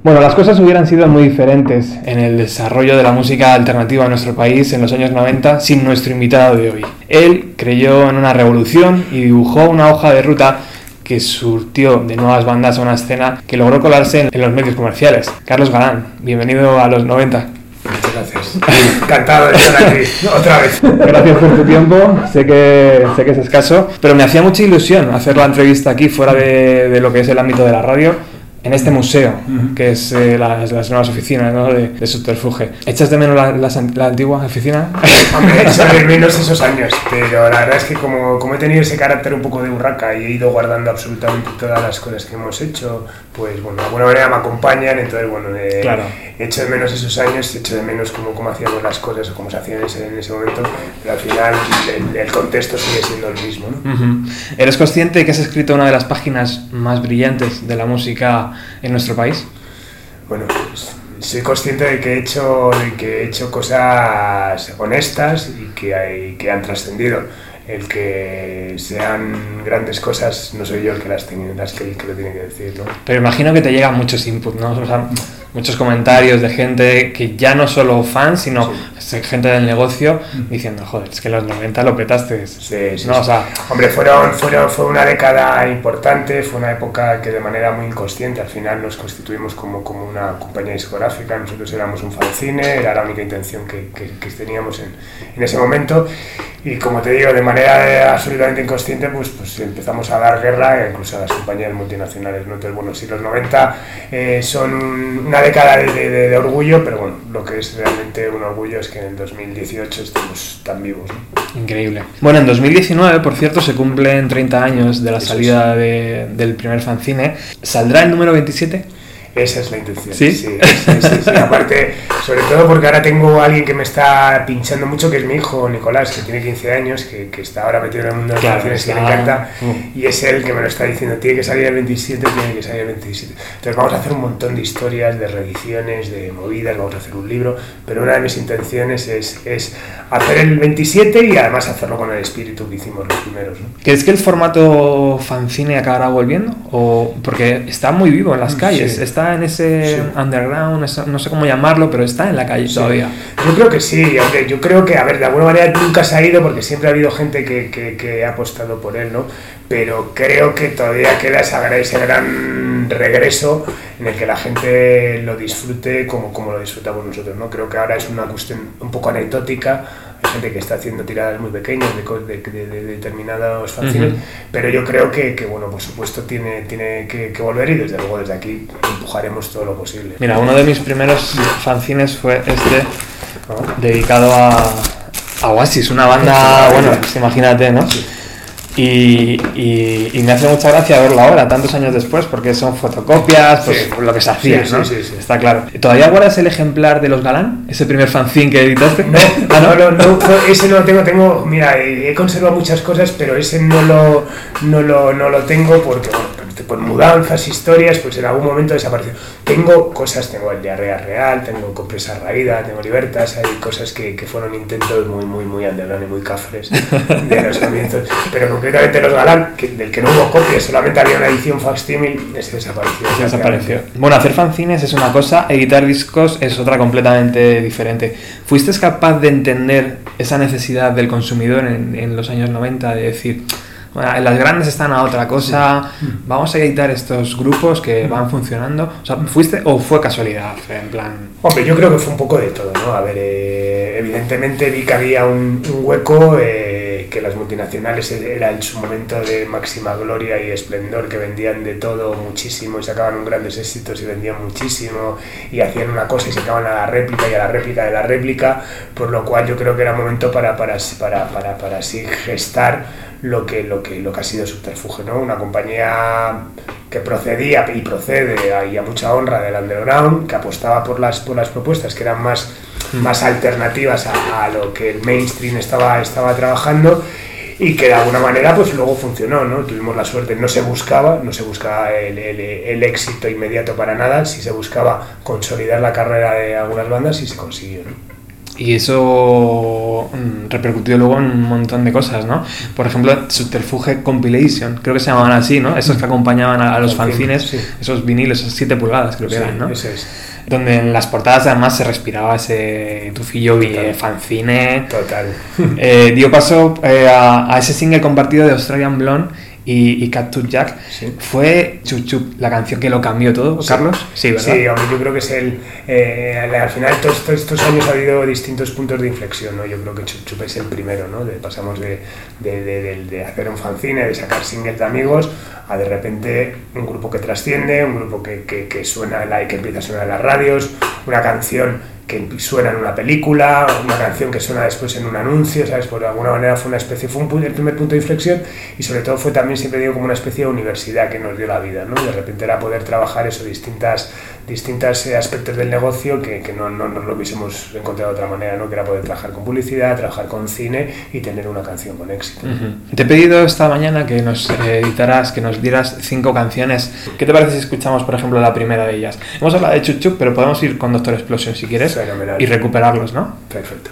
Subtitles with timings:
[0.00, 4.10] Bueno, las cosas hubieran sido muy diferentes en el desarrollo de la música alternativa en
[4.10, 6.86] nuestro país en los años 90 sin nuestro invitado de hoy.
[7.08, 10.60] Él creyó en una revolución y dibujó una hoja de ruta
[11.02, 15.32] que surtió de nuevas bandas a una escena que logró colarse en los medios comerciales.
[15.44, 17.48] Carlos Galán, bienvenido a los 90.
[17.82, 18.58] Muchas gracias.
[19.02, 20.04] Encantado de estar aquí
[20.38, 20.80] otra vez.
[20.80, 22.20] Gracias por tu tiempo.
[22.32, 26.08] Sé que, sé que es escaso, pero me hacía mucha ilusión hacer la entrevista aquí
[26.08, 29.34] fuera de, de lo que es el ámbito de la radio en este museo,
[29.76, 31.72] que es eh, las, las, nuevas oficinas ¿no?
[31.72, 32.70] de, de, Subterfuge.
[32.86, 34.90] ¿Echas de menos la, la, la antigua oficina?
[35.36, 38.82] Hombre, echo de menos esos años, pero la verdad es que como, como, he tenido
[38.82, 42.34] ese carácter un poco de urraca y he ido guardando absolutamente todas las cosas que
[42.34, 46.02] hemos hecho, pues bueno, de alguna manera me acompañan, entonces bueno, eh, claro.
[46.38, 49.48] echo de menos esos años, echo de menos cómo, cómo hacíamos las cosas o cómo
[49.50, 50.62] se hacían en ese, en ese momento,
[51.02, 51.54] pero al final
[51.96, 53.68] el, el, contexto sigue siendo el mismo.
[53.70, 53.90] ¿no?
[53.90, 54.32] Uh -huh.
[54.58, 58.47] ¿Eres consciente que has escrito una de las páginas más brillantes de la música
[58.82, 59.46] en nuestro país?
[60.28, 60.44] Bueno,
[61.20, 66.36] soy consciente de que he hecho, de que he hecho cosas honestas y que, hay,
[66.36, 67.22] que han trascendido.
[67.66, 71.96] El que sean grandes cosas no soy yo el que las, tiene, las que, el
[71.98, 72.84] que lo tiene que decir, ¿no?
[73.04, 74.72] Pero imagino que te llegan muchos inputs, ¿no?
[74.72, 75.10] O sea,
[75.58, 79.20] muchos comentarios de gente que ya no solo fans, sino sí.
[79.24, 82.46] gente del negocio diciendo, joder, es que los 90 lo petaste.
[82.46, 83.18] Sí, sí, ¿no?
[83.18, 87.72] O sea, Hombre, fueron, fueron, fue una década importante, fue una época que de manera
[87.72, 92.76] muy inconsciente al final nos constituimos como, como una compañía discográfica, nosotros éramos un fanzine,
[92.76, 94.94] era la única intención que, que, que teníamos en,
[95.34, 96.06] en ese momento
[96.64, 101.16] y como te digo, de manera absolutamente inconsciente, pues, pues empezamos a dar guerra incluso
[101.16, 102.46] a las compañías multinacionales.
[102.46, 102.54] ¿no?
[102.54, 103.76] Entonces, bueno, si los 90
[104.10, 108.42] eh, son una década de, de, de, orgullo, pero bueno, lo que es realmente un
[108.42, 111.08] orgullo es que en el 2018 estemos tan vivos.
[111.08, 111.60] ¿no?
[111.60, 112.02] Increíble.
[112.20, 116.54] Bueno, en 2019, por cierto, se cumplen 30 años de la Eso salida de, del
[116.54, 117.36] primer fanzine.
[117.62, 118.84] ¿Saldrá el número 27?
[119.38, 120.14] Esa es la intención.
[120.14, 120.32] ¿Sí?
[120.32, 121.30] Sí, sí, sí, sí.
[121.30, 121.94] Aparte,
[122.24, 125.34] sobre todo porque ahora tengo a alguien que me está pinchando mucho, que es mi
[125.34, 128.42] hijo Nicolás, que tiene 15 años, que, que está ahora metido en el mundo de
[128.42, 129.50] las canciones, que le encanta,
[129.94, 132.62] y es él que me lo está diciendo, tiene que salir el 27, tiene que
[132.62, 133.32] salir el 27.
[133.32, 137.14] Entonces vamos a hacer un montón de historias, de reediciones, de movidas, vamos a hacer
[137.14, 137.56] un libro,
[137.86, 139.76] pero una de mis intenciones es, es
[140.10, 143.60] hacer el 27 y además hacerlo con el espíritu que hicimos los primeros.
[143.60, 143.66] ¿no?
[143.82, 146.54] ¿Crees que el formato fanzine acabará volviendo?
[146.72, 149.02] O porque está muy vivo en las calles, sí.
[149.28, 150.18] Está en ese sí.
[150.18, 152.74] underground, no sé cómo llamarlo, pero está en la calle sí.
[152.74, 153.08] todavía.
[153.44, 156.16] Yo creo que sí, aunque yo creo que, a ver, de alguna manera nunca se
[156.16, 159.26] ha ido porque siempre ha habido gente que, que, que ha apostado por él, ¿no?
[159.68, 163.66] Pero creo que todavía queda esa, ese gran regreso
[164.00, 167.50] en el que la gente lo disfrute como, como lo disfrutamos nosotros, ¿no?
[167.50, 169.84] Creo que ahora es una cuestión un poco anecdótica,
[170.22, 174.16] hay gente que está haciendo tiradas muy pequeñas de, de, de, de determinados fanzines, uh
[174.16, 174.50] -huh.
[174.50, 177.96] pero yo creo que, que, bueno, por supuesto tiene, tiene que, que, volver y desde
[177.98, 180.14] luego desde aquí empujaremos todo lo posible.
[180.18, 182.84] Mira, uno de mis primeros fanzines fue este,
[183.48, 183.56] ¿no?
[183.80, 184.74] dedicado a,
[185.42, 187.88] a Oasis, una banda, bueno, pues imagínate, ¿no?
[187.88, 188.04] Sí.
[188.78, 193.62] Y, y, y, me hace mucha gracia verlo ahora, tantos años después, porque son fotocopias,
[193.64, 194.00] pues sí.
[194.00, 194.84] lo que se hacía, sí, ¿no?
[194.84, 195.64] Sí, Está claro.
[195.80, 197.64] ¿Todavía guardas el ejemplar de los Galán?
[197.66, 199.02] ¿Ese primer fanzine que editaste?
[199.02, 199.18] No,
[199.50, 200.18] ah, no, no, no, no,
[200.48, 204.26] ese no lo tengo, tengo, mira, he conservado muchas cosas, pero ese no lo,
[204.62, 209.12] no lo, no lo tengo porque, bueno, por mudanzas, historias, pues en algún momento desapareció.
[209.44, 214.26] Tengo cosas, tengo el diarrea real, tengo compresa raída, tengo libertas, hay cosas que, que
[214.26, 219.12] fueron intentos muy, muy, muy underground y muy cafres de los comienzos, pero concretamente los
[219.12, 223.08] Galán, que, del que no hubo copias, solamente había una edición facsimil, ese desapareció.
[223.08, 223.80] Ese desapareció.
[223.96, 228.16] Bueno, hacer fanzines es una cosa, editar discos es otra completamente diferente.
[228.46, 233.44] ¿Fuiste capaz de entender esa necesidad del consumidor en, en los años 90 de decir
[233.98, 235.90] bueno, las grandes están a otra cosa,
[236.24, 238.84] vamos a editar estos grupos que van funcionando.
[239.02, 240.54] O sea, ¿fuiste o fue casualidad?
[240.68, 241.30] En plan.
[241.42, 242.92] Hombre, yo creo que fue un poco de todo, ¿no?
[242.92, 248.52] A ver, eh, evidentemente vi que había un, un hueco, eh, que las multinacionales era
[248.52, 253.24] en su momento de máxima gloria y esplendor, que vendían de todo muchísimo y sacaban
[253.24, 255.18] grandes éxitos y vendían muchísimo
[255.50, 258.02] y hacían una cosa y sacaban a la réplica y a la réplica de la
[258.02, 258.62] réplica,
[258.94, 263.07] por lo cual yo creo que era momento para, para, para, para, para así gestar
[263.22, 265.18] lo que, lo que, lo que ha sido Subterfuge, ¿no?
[265.18, 266.44] Una compañía
[266.88, 268.36] que procedía y procede
[268.70, 272.22] y a mucha honra del underground, que apostaba por las, por las propuestas que eran
[272.22, 272.50] más,
[272.92, 272.98] mm.
[272.98, 277.04] más alternativas a, a, lo que el mainstream estaba, estaba trabajando
[277.58, 279.64] y que de alguna manera pues luego funcionó, ¿no?
[279.64, 283.96] Tuvimos la suerte, no se buscaba, no se buscaba el, el, el éxito inmediato para
[283.96, 288.07] nada, si se buscaba consolidar la carrera de algunas bandas y se consiguió, ¿no?
[288.58, 292.44] Y eso mm, repercutió luego en un montón de cosas, ¿no?
[292.74, 295.76] Por ejemplo, Subterfuge Compilation, creo que se llamaban así, ¿no?
[295.76, 297.58] Esos que acompañaban a, a los fanzines, Sí.
[297.80, 299.68] esos vinilos, esos 7 pulgadas creo que Sí, eran, ¿no?
[299.70, 300.06] eso es.
[300.48, 303.94] Donde en las portadas además se respiraba ese tufillo Total.
[303.94, 304.86] fanzine.
[304.88, 305.26] Total.
[305.76, 309.28] Eh, dio paso eh, a, a ese single compartido de Australian Blonde
[309.70, 310.76] y, y Tooth Jack.
[310.88, 311.14] Sí.
[311.18, 313.68] Fue Chup Chup la canción que lo cambió todo, Sí.
[313.68, 314.06] Carlos.
[314.14, 314.54] Sí, ¿verdad?
[314.54, 315.60] Sí, hombre, yo creo que es el.
[315.86, 319.66] eh, al- al final, todos, todos estos años ha habido distintos puntos de inflexión, ¿no?
[319.66, 321.24] Yo creo que Chup Chup es el primero, ¿no?
[321.24, 321.98] De- pasamos de,
[322.40, 325.30] de, de- de- de hacer un fanzine, de sacar singles de amigos,
[325.68, 329.46] a de repente un grupo que trasciende, un grupo que, que, que suena, en la,
[329.46, 330.70] que empieza a sonar en las radios,
[331.06, 335.66] una canción que suena en una película, una canción que suena después en un anuncio,
[335.66, 335.86] ¿sabes?
[335.86, 338.42] Por alguna manera fue una especie, fue un el primer punto de inflexión
[338.78, 341.46] y sobre todo fue también, siempre digo, como una especie de universidad que nos dio
[341.46, 342.02] la vida, ¿no?
[342.02, 344.10] De repente era poder trabajar eso, distintas,
[344.48, 348.28] distintas eh, aspectos del negocio que, que no, no nos lo hubiésemos encontrado de otra
[348.28, 348.68] manera, ¿no?
[348.68, 352.46] Que era poder trabajar con publicidad, trabajar con cine y tener una canción con éxito.
[352.46, 352.96] Ujú.
[352.96, 356.90] Te he pedido esta mañana que nos eh, editaras, que nos dieras cinco canciones.
[357.18, 359.18] ¿Qué te parece si escuchamos, por ejemplo, la primera de ellas?
[359.40, 362.40] Hemos hablado de Chup, pero podemos ir con Doctor Explosion si quieres Fenomenal.
[362.40, 363.36] y recuperarlos, ¿no?
[363.48, 363.90] Perfecto.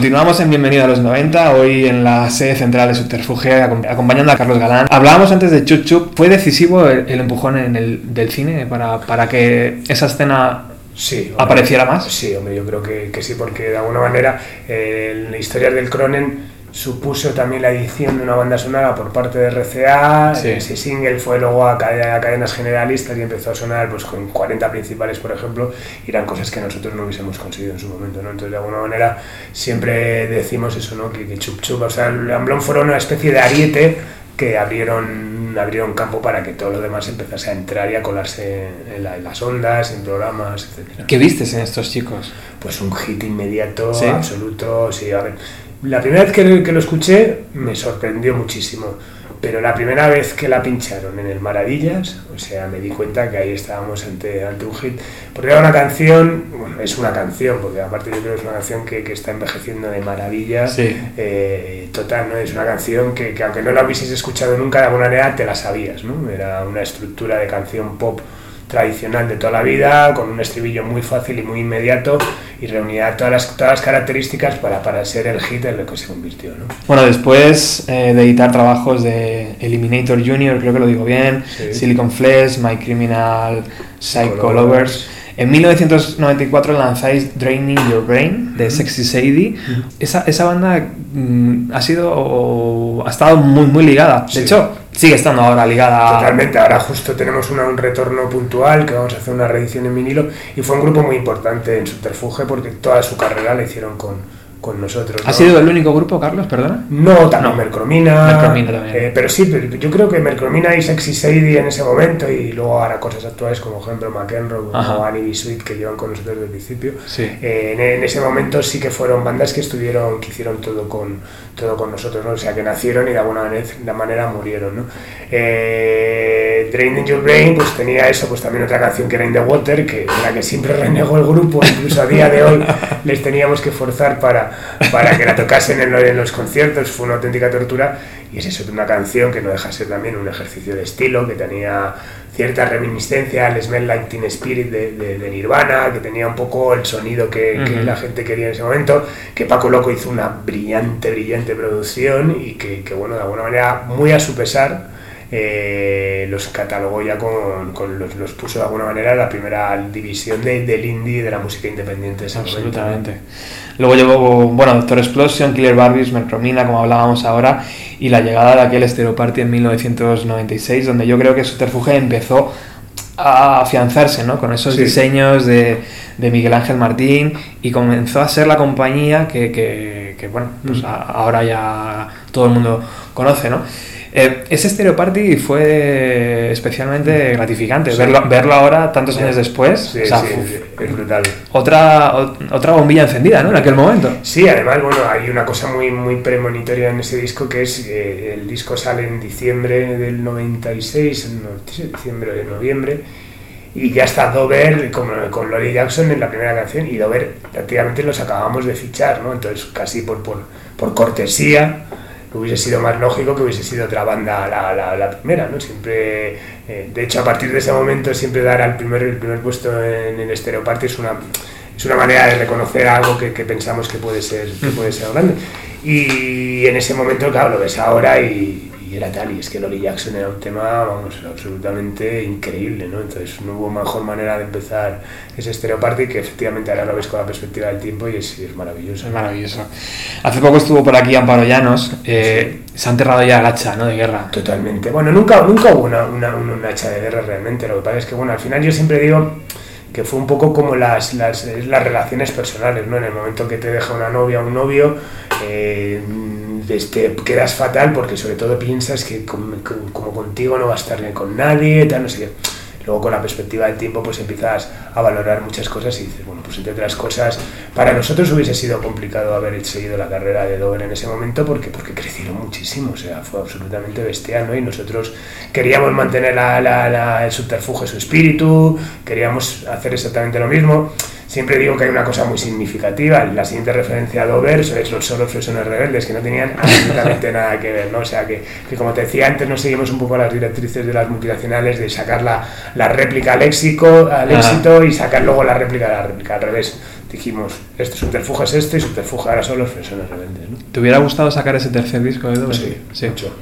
[0.00, 4.32] Continuamos en Bienvenido a los 90, hoy en la sede central de Subterfuge, acom- acompañando
[4.32, 4.86] a Carlos Galán.
[4.88, 8.98] Hablábamos antes de Chup Chup, ¿fue decisivo el, el empujón en el, del cine para,
[9.02, 10.62] para que esa escena
[10.94, 11.28] Sí.
[11.32, 11.44] hombre.
[11.44, 12.06] apareciera más?
[12.06, 15.90] Sí, hombre, yo creo que, que sí, porque de alguna manera eh, la historia del
[15.90, 20.34] Cronen supuso también la edición de una banda sonora por parte de RCA.
[20.34, 20.48] Sí.
[20.50, 24.28] Ese single fue luego a, cade- a cadenas generalistas y empezó a sonar pues, con
[24.28, 25.72] 40 principales, por ejemplo,
[26.06, 28.22] y eran cosas que nosotros no hubiésemos conseguido en su momento.
[28.22, 28.30] ¿no?
[28.30, 29.18] Entonces, de alguna manera,
[29.52, 31.12] siempre decimos eso, ¿no?
[31.12, 33.96] que, que Chup Chup, o sea, el Amblón fueron una especie de ariete
[34.36, 38.68] que abrieron, abrieron campo para que todo lo demás empezase a entrar y a colarse
[38.96, 42.32] en, la- en las ondas, en programas, etcétera ¿Qué vistes en estos chicos?
[42.58, 44.06] pues un hit inmediato, ¿Sí?
[44.06, 44.90] absoluto.
[44.92, 45.34] Sí, a ver,
[45.82, 48.86] la primera vez que, que lo escuché me sorprendió muchísimo,
[49.40, 53.30] pero la primera vez que la pincharon en el Maravillas, o sea, me di cuenta
[53.30, 55.00] que ahí estábamos ante, ante un hit,
[55.32, 58.52] porque era una canción, bueno, es una canción, porque aparte yo creo que es una
[58.52, 60.94] canción que, que está envejeciendo de maravilla, Sí.
[61.16, 62.36] eh, total, ¿no?
[62.36, 65.46] Es una canción que, que aunque no la hubieses escuchado nunca, de alguna manera te
[65.46, 66.28] la sabías, ¿no?
[66.28, 68.20] Era una estructura de canción pop
[68.68, 72.18] tradicional de toda la vida, con un estribillo muy fácil y muy inmediato
[72.60, 75.96] y reunía todas las, todas las características para, para ser el hit en lo que
[75.96, 76.50] se convirtió.
[76.50, 76.66] ¿no?
[76.86, 81.72] Bueno, después eh, de editar trabajos de Eliminator Junior, creo que lo digo bien, Sí.
[81.74, 83.62] Silicon Flesh, My Criminal
[83.98, 84.54] Psycho Lovers.
[84.54, 85.06] Lovers.
[85.36, 89.54] En 1994 lanzáis Draining Your Brain de Sexy Sadie.
[89.98, 94.26] esa, esa banda mm, ha sido o ha estado muy muy ligada.
[94.26, 94.38] De Sí.
[94.40, 96.18] hecho, sigue estando ahora ligada.
[96.18, 99.94] Totalmente, ahora justo tenemos una- un retorno puntual que vamos a hacer una reedición en
[99.94, 103.96] vinilo y fue un grupo muy importante en Subterfuge porque toda su carrera la hicieron
[103.96, 104.16] con,
[104.60, 105.22] con nosotros.
[105.24, 105.32] ¿Ha ¿no?
[105.32, 106.46] sido el único grupo, Carlos?
[106.46, 106.84] Perdona.
[106.90, 107.56] No, también No.
[107.56, 108.26] Mercromina.
[108.26, 108.94] Mercromina también.
[108.96, 112.52] eh, pero sí, pero yo creo que Mercromina y Sexy Sadie en ese momento y
[112.52, 114.98] luego ahora cosas actuales como por ejemplo McEnroe Ajá.
[114.98, 115.34] o Annie B.
[115.34, 116.92] Sweet que llevan con nosotros desde el principio.
[117.06, 117.22] Sí.
[117.40, 121.20] Eh, en, en ese momento sí que fueron bandas que estuvieron, que hicieron todo con,
[121.60, 122.32] todo con nosotros, ¿no?
[122.32, 123.48] O sea, que nacieron y de alguna
[123.94, 124.86] manera, murieron, ¿no?
[125.30, 126.70] Eh,
[127.06, 130.00] Your Brain pues tenía eso, pues también otra canción que era In the Water, que
[130.00, 132.64] de la que siempre renegó el grupo, incluso a día de hoy
[133.04, 134.50] les teníamos que forzar para,
[134.92, 137.98] para que la tocasen en, lo- en los conciertos, fue una auténtica tortura,
[138.32, 141.26] y es eso, una canción que no deja de ser también un ejercicio de estilo,
[141.26, 141.94] que tenía
[142.40, 146.72] cierta reminiscencia al Smell Like Teen Spirit de, de- de Nirvana, que tenía un poco
[146.72, 151.10] el sonido que, la gente quería en ese momento, que Paco Loco hizo una brillante,
[151.10, 154.88] brillante producción y que, que, bueno, de alguna manera, muy a su pesar,
[155.30, 160.42] eh, los catalogó ya con, con los, los puso de alguna manera la primera división
[160.42, 162.38] de- del indie de la música independiente de.
[162.38, 163.16] Absolutamente.
[163.78, 164.18] Luego llegó,
[164.48, 167.62] bueno, Doctor Explosion, Killer Barbies, Mercromina, como hablábamos ahora,
[168.00, 172.52] y la llegada de aquel Stereo Party en 1996, donde yo creo que Subterfuge empezó
[173.16, 174.38] a afianzarse, ¿no?
[174.40, 174.82] Con esos Sí.
[174.84, 175.82] diseños de,
[176.16, 180.82] de Miguel Ángel Martín y comenzó a ser la compañía que, que- que, bueno, pues
[180.82, 180.86] Mm.
[180.86, 182.82] a- ahora ya todo el mundo
[183.14, 183.58] conoce, ¿no?
[184.12, 187.98] Eh, ese Stereo Party fue especialmente gratificante, Sí.
[187.98, 189.78] verlo, verlo ahora, tantos años después.
[189.92, 191.22] Sí, o sea, sí, sí, es brutal.
[191.52, 193.50] otra, ot- otra bombilla encendida, ¿no?
[193.50, 194.10] En aquel momento.
[194.22, 198.34] Sí, además, bueno, hay una cosa muy, muy premonitoria en ese disco que es eh,
[198.34, 203.00] el disco sale en diciembre del 96, en sí, diciembre de noviembre,
[203.76, 208.02] y ya está Dover con, con Lori Jackson en la primera canción, y Dover prácticamente
[208.02, 209.32] los acabamos de fichar, ¿no?
[209.32, 210.42] Entonces, casi por, por,
[210.76, 211.84] por cortesía,
[212.34, 215.60] hubiese sido más lógico que hubiese sido otra banda la, la, la primera, ¿no?
[215.60, 219.40] Siempre, eh, de hecho, a partir de ese momento, siempre dar al primer, el primer
[219.40, 221.12] puesto en el Stereo Party es una,
[221.76, 225.12] es una manera de reconocer algo que, que pensamos que puede ser que puede ser
[225.12, 225.34] grande.
[225.82, 229.60] Y en ese momento, claro, lo ves ahora y, y era tal, y es que
[229.60, 233.00] Lolly Jackson era un tema, vamos, absolutamente increíble, ¿no?
[233.00, 235.00] Entonces no hubo mejor manera de empezar
[235.36, 238.36] ese Stereo Party que efectivamente ahora lo ves con la perspectiva del tiempo y es,
[238.40, 239.06] es maravilloso.
[239.06, 239.64] Es maravilloso.
[240.24, 241.92] Hace poco estuvo por aquí Amparo Llanos.
[242.04, 243.86] eh, Se ha enterrado ya el hacha, ¿no?
[243.86, 244.28] De guerra.
[244.32, 244.90] Totalmente.
[244.90, 247.68] Bueno, nunca, nunca hubo una, una, una, hacha de guerra realmente.
[247.68, 249.34] Lo que pasa es que, bueno, al final yo siempre digo
[249.92, 252.96] que fue un poco como las, las, las relaciones personales, ¿no?
[252.96, 254.96] En el momento que te deja una novia o un novio,
[255.44, 256.00] eh,
[256.72, 260.76] este, quedas fatal porque sobre todo piensas que com- com- como contigo no va a
[260.76, 262.28] estar bien con nadie, tal, no sé qué.
[262.86, 266.40] Luego con la perspectiva del tiempo pues empiezas a valorar muchas cosas y dices, bueno,
[266.42, 267.38] pues entre otras cosas,
[267.74, 271.68] para nosotros hubiese sido complicado haber seguido la carrera de Dover en ese momento porque,
[271.68, 274.54] porque crecieron muchísimo, o sea, fue absolutamente bestial, ¿no?
[274.56, 275.12] Y nosotros
[275.52, 280.92] queríamos mantener la, la- la- el subterfugio, su espíritu, queríamos hacer exactamente lo mismo.
[281.30, 283.24] Siempre digo que hay una cosa muy significativa.
[283.24, 287.60] La siguiente referencia a Dover es los solos Fresones Rebeldes, que no tenían absolutamente nada
[287.60, 288.00] que ver, ¿no?
[288.00, 290.92] O sea, que, que como te decía antes, nos seguimos un poco las directrices de
[290.92, 292.44] las multinacionales de sacar la,
[292.74, 296.42] la réplica al éxito, al éxito y sacar luego la réplica de la réplica al
[296.42, 296.80] revés.
[297.12, 300.58] Dijimos, este subterfugio es este y subterfugio ahora son los Fresones Rebeldes, ¿no?
[300.72, 302.56] ¿Te hubiera gustado sacar ese tercer disco de Dover?
[302.56, 303.32] Sí, mucho.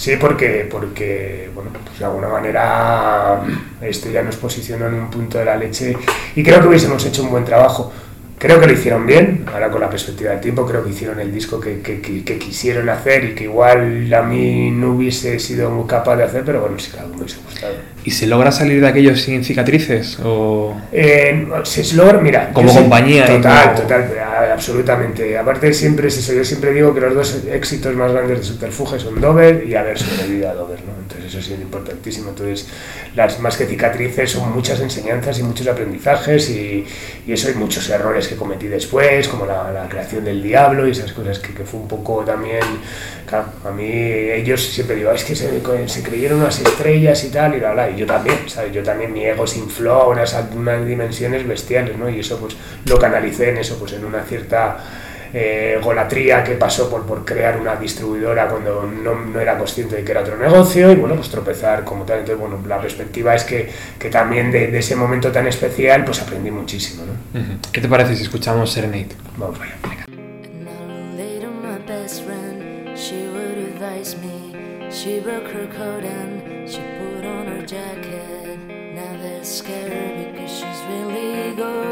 [0.00, 3.42] Sí, porque, porque bueno, pues de alguna manera
[3.82, 5.94] esto ya nos posicionó en un punto de la leche
[6.34, 7.92] y creo que hubiésemos hecho un buen trabajo.
[8.38, 11.30] Creo que lo hicieron bien, ahora con la perspectiva del tiempo, creo que hicieron el
[11.30, 15.68] disco que, que- que- que quisieron hacer y que igual a mí no hubiese sido
[15.70, 17.74] muy capaz de hacer, pero bueno, sí, claro, me hubiese gustado.
[18.04, 20.18] ¿Y se logra salir de aquello sin cicatrices?
[20.24, 22.50] ¿O Eh, se logra, mira.
[22.52, 24.10] Como compañía y Total, como- total,
[24.52, 25.36] absolutamente.
[25.36, 26.32] Aparte, siempre es eso.
[26.32, 29.98] Yo siempre digo que los dos éxitos más grandes de Subterfuge son Dover y haber
[29.98, 30.92] sobrevivido a Dover, ¿no?
[31.02, 32.30] Entonces, eso sí es importantísimo.
[32.30, 32.68] Entonces,
[33.14, 36.86] las más que cicatrices son muchas enseñanzas y muchos aprendizajes y,
[37.26, 40.92] y eso hay muchos errores que cometí después, como la, la creación del diablo y
[40.92, 42.60] esas cosas que, que fue un poco también.
[43.30, 45.48] Claro, a mí, ellos siempre digo, es que se,
[45.86, 47.88] se creyeron unas estrellas y tal, y bla, bla.
[47.88, 48.72] Y yo también, ¿sabes?
[48.72, 52.10] Yo también, mi ego se infló a unas, unas dimensiones bestiales, ¿no?
[52.10, 52.56] Y eso, pues,
[52.86, 54.78] lo canalicé en eso, pues, en una cierta
[55.32, 60.02] eh, golatría que pasó por, por crear una distribuidora cuando no, no era consciente de
[60.02, 62.18] que era otro negocio y, bueno, pues tropezar como tal.
[62.18, 66.20] Entonces, bueno, la perspectiva es que, que también de, de ese momento tan especial, pues,
[66.20, 67.04] aprendí muchísimo.
[67.70, 69.10] ¿Qué te parece si escuchamos Serenade?
[69.36, 70.09] Vamos allá.
[75.02, 78.58] She broke her coat and she put on her jacket.
[78.68, 81.89] Now they're scared because she's really gone.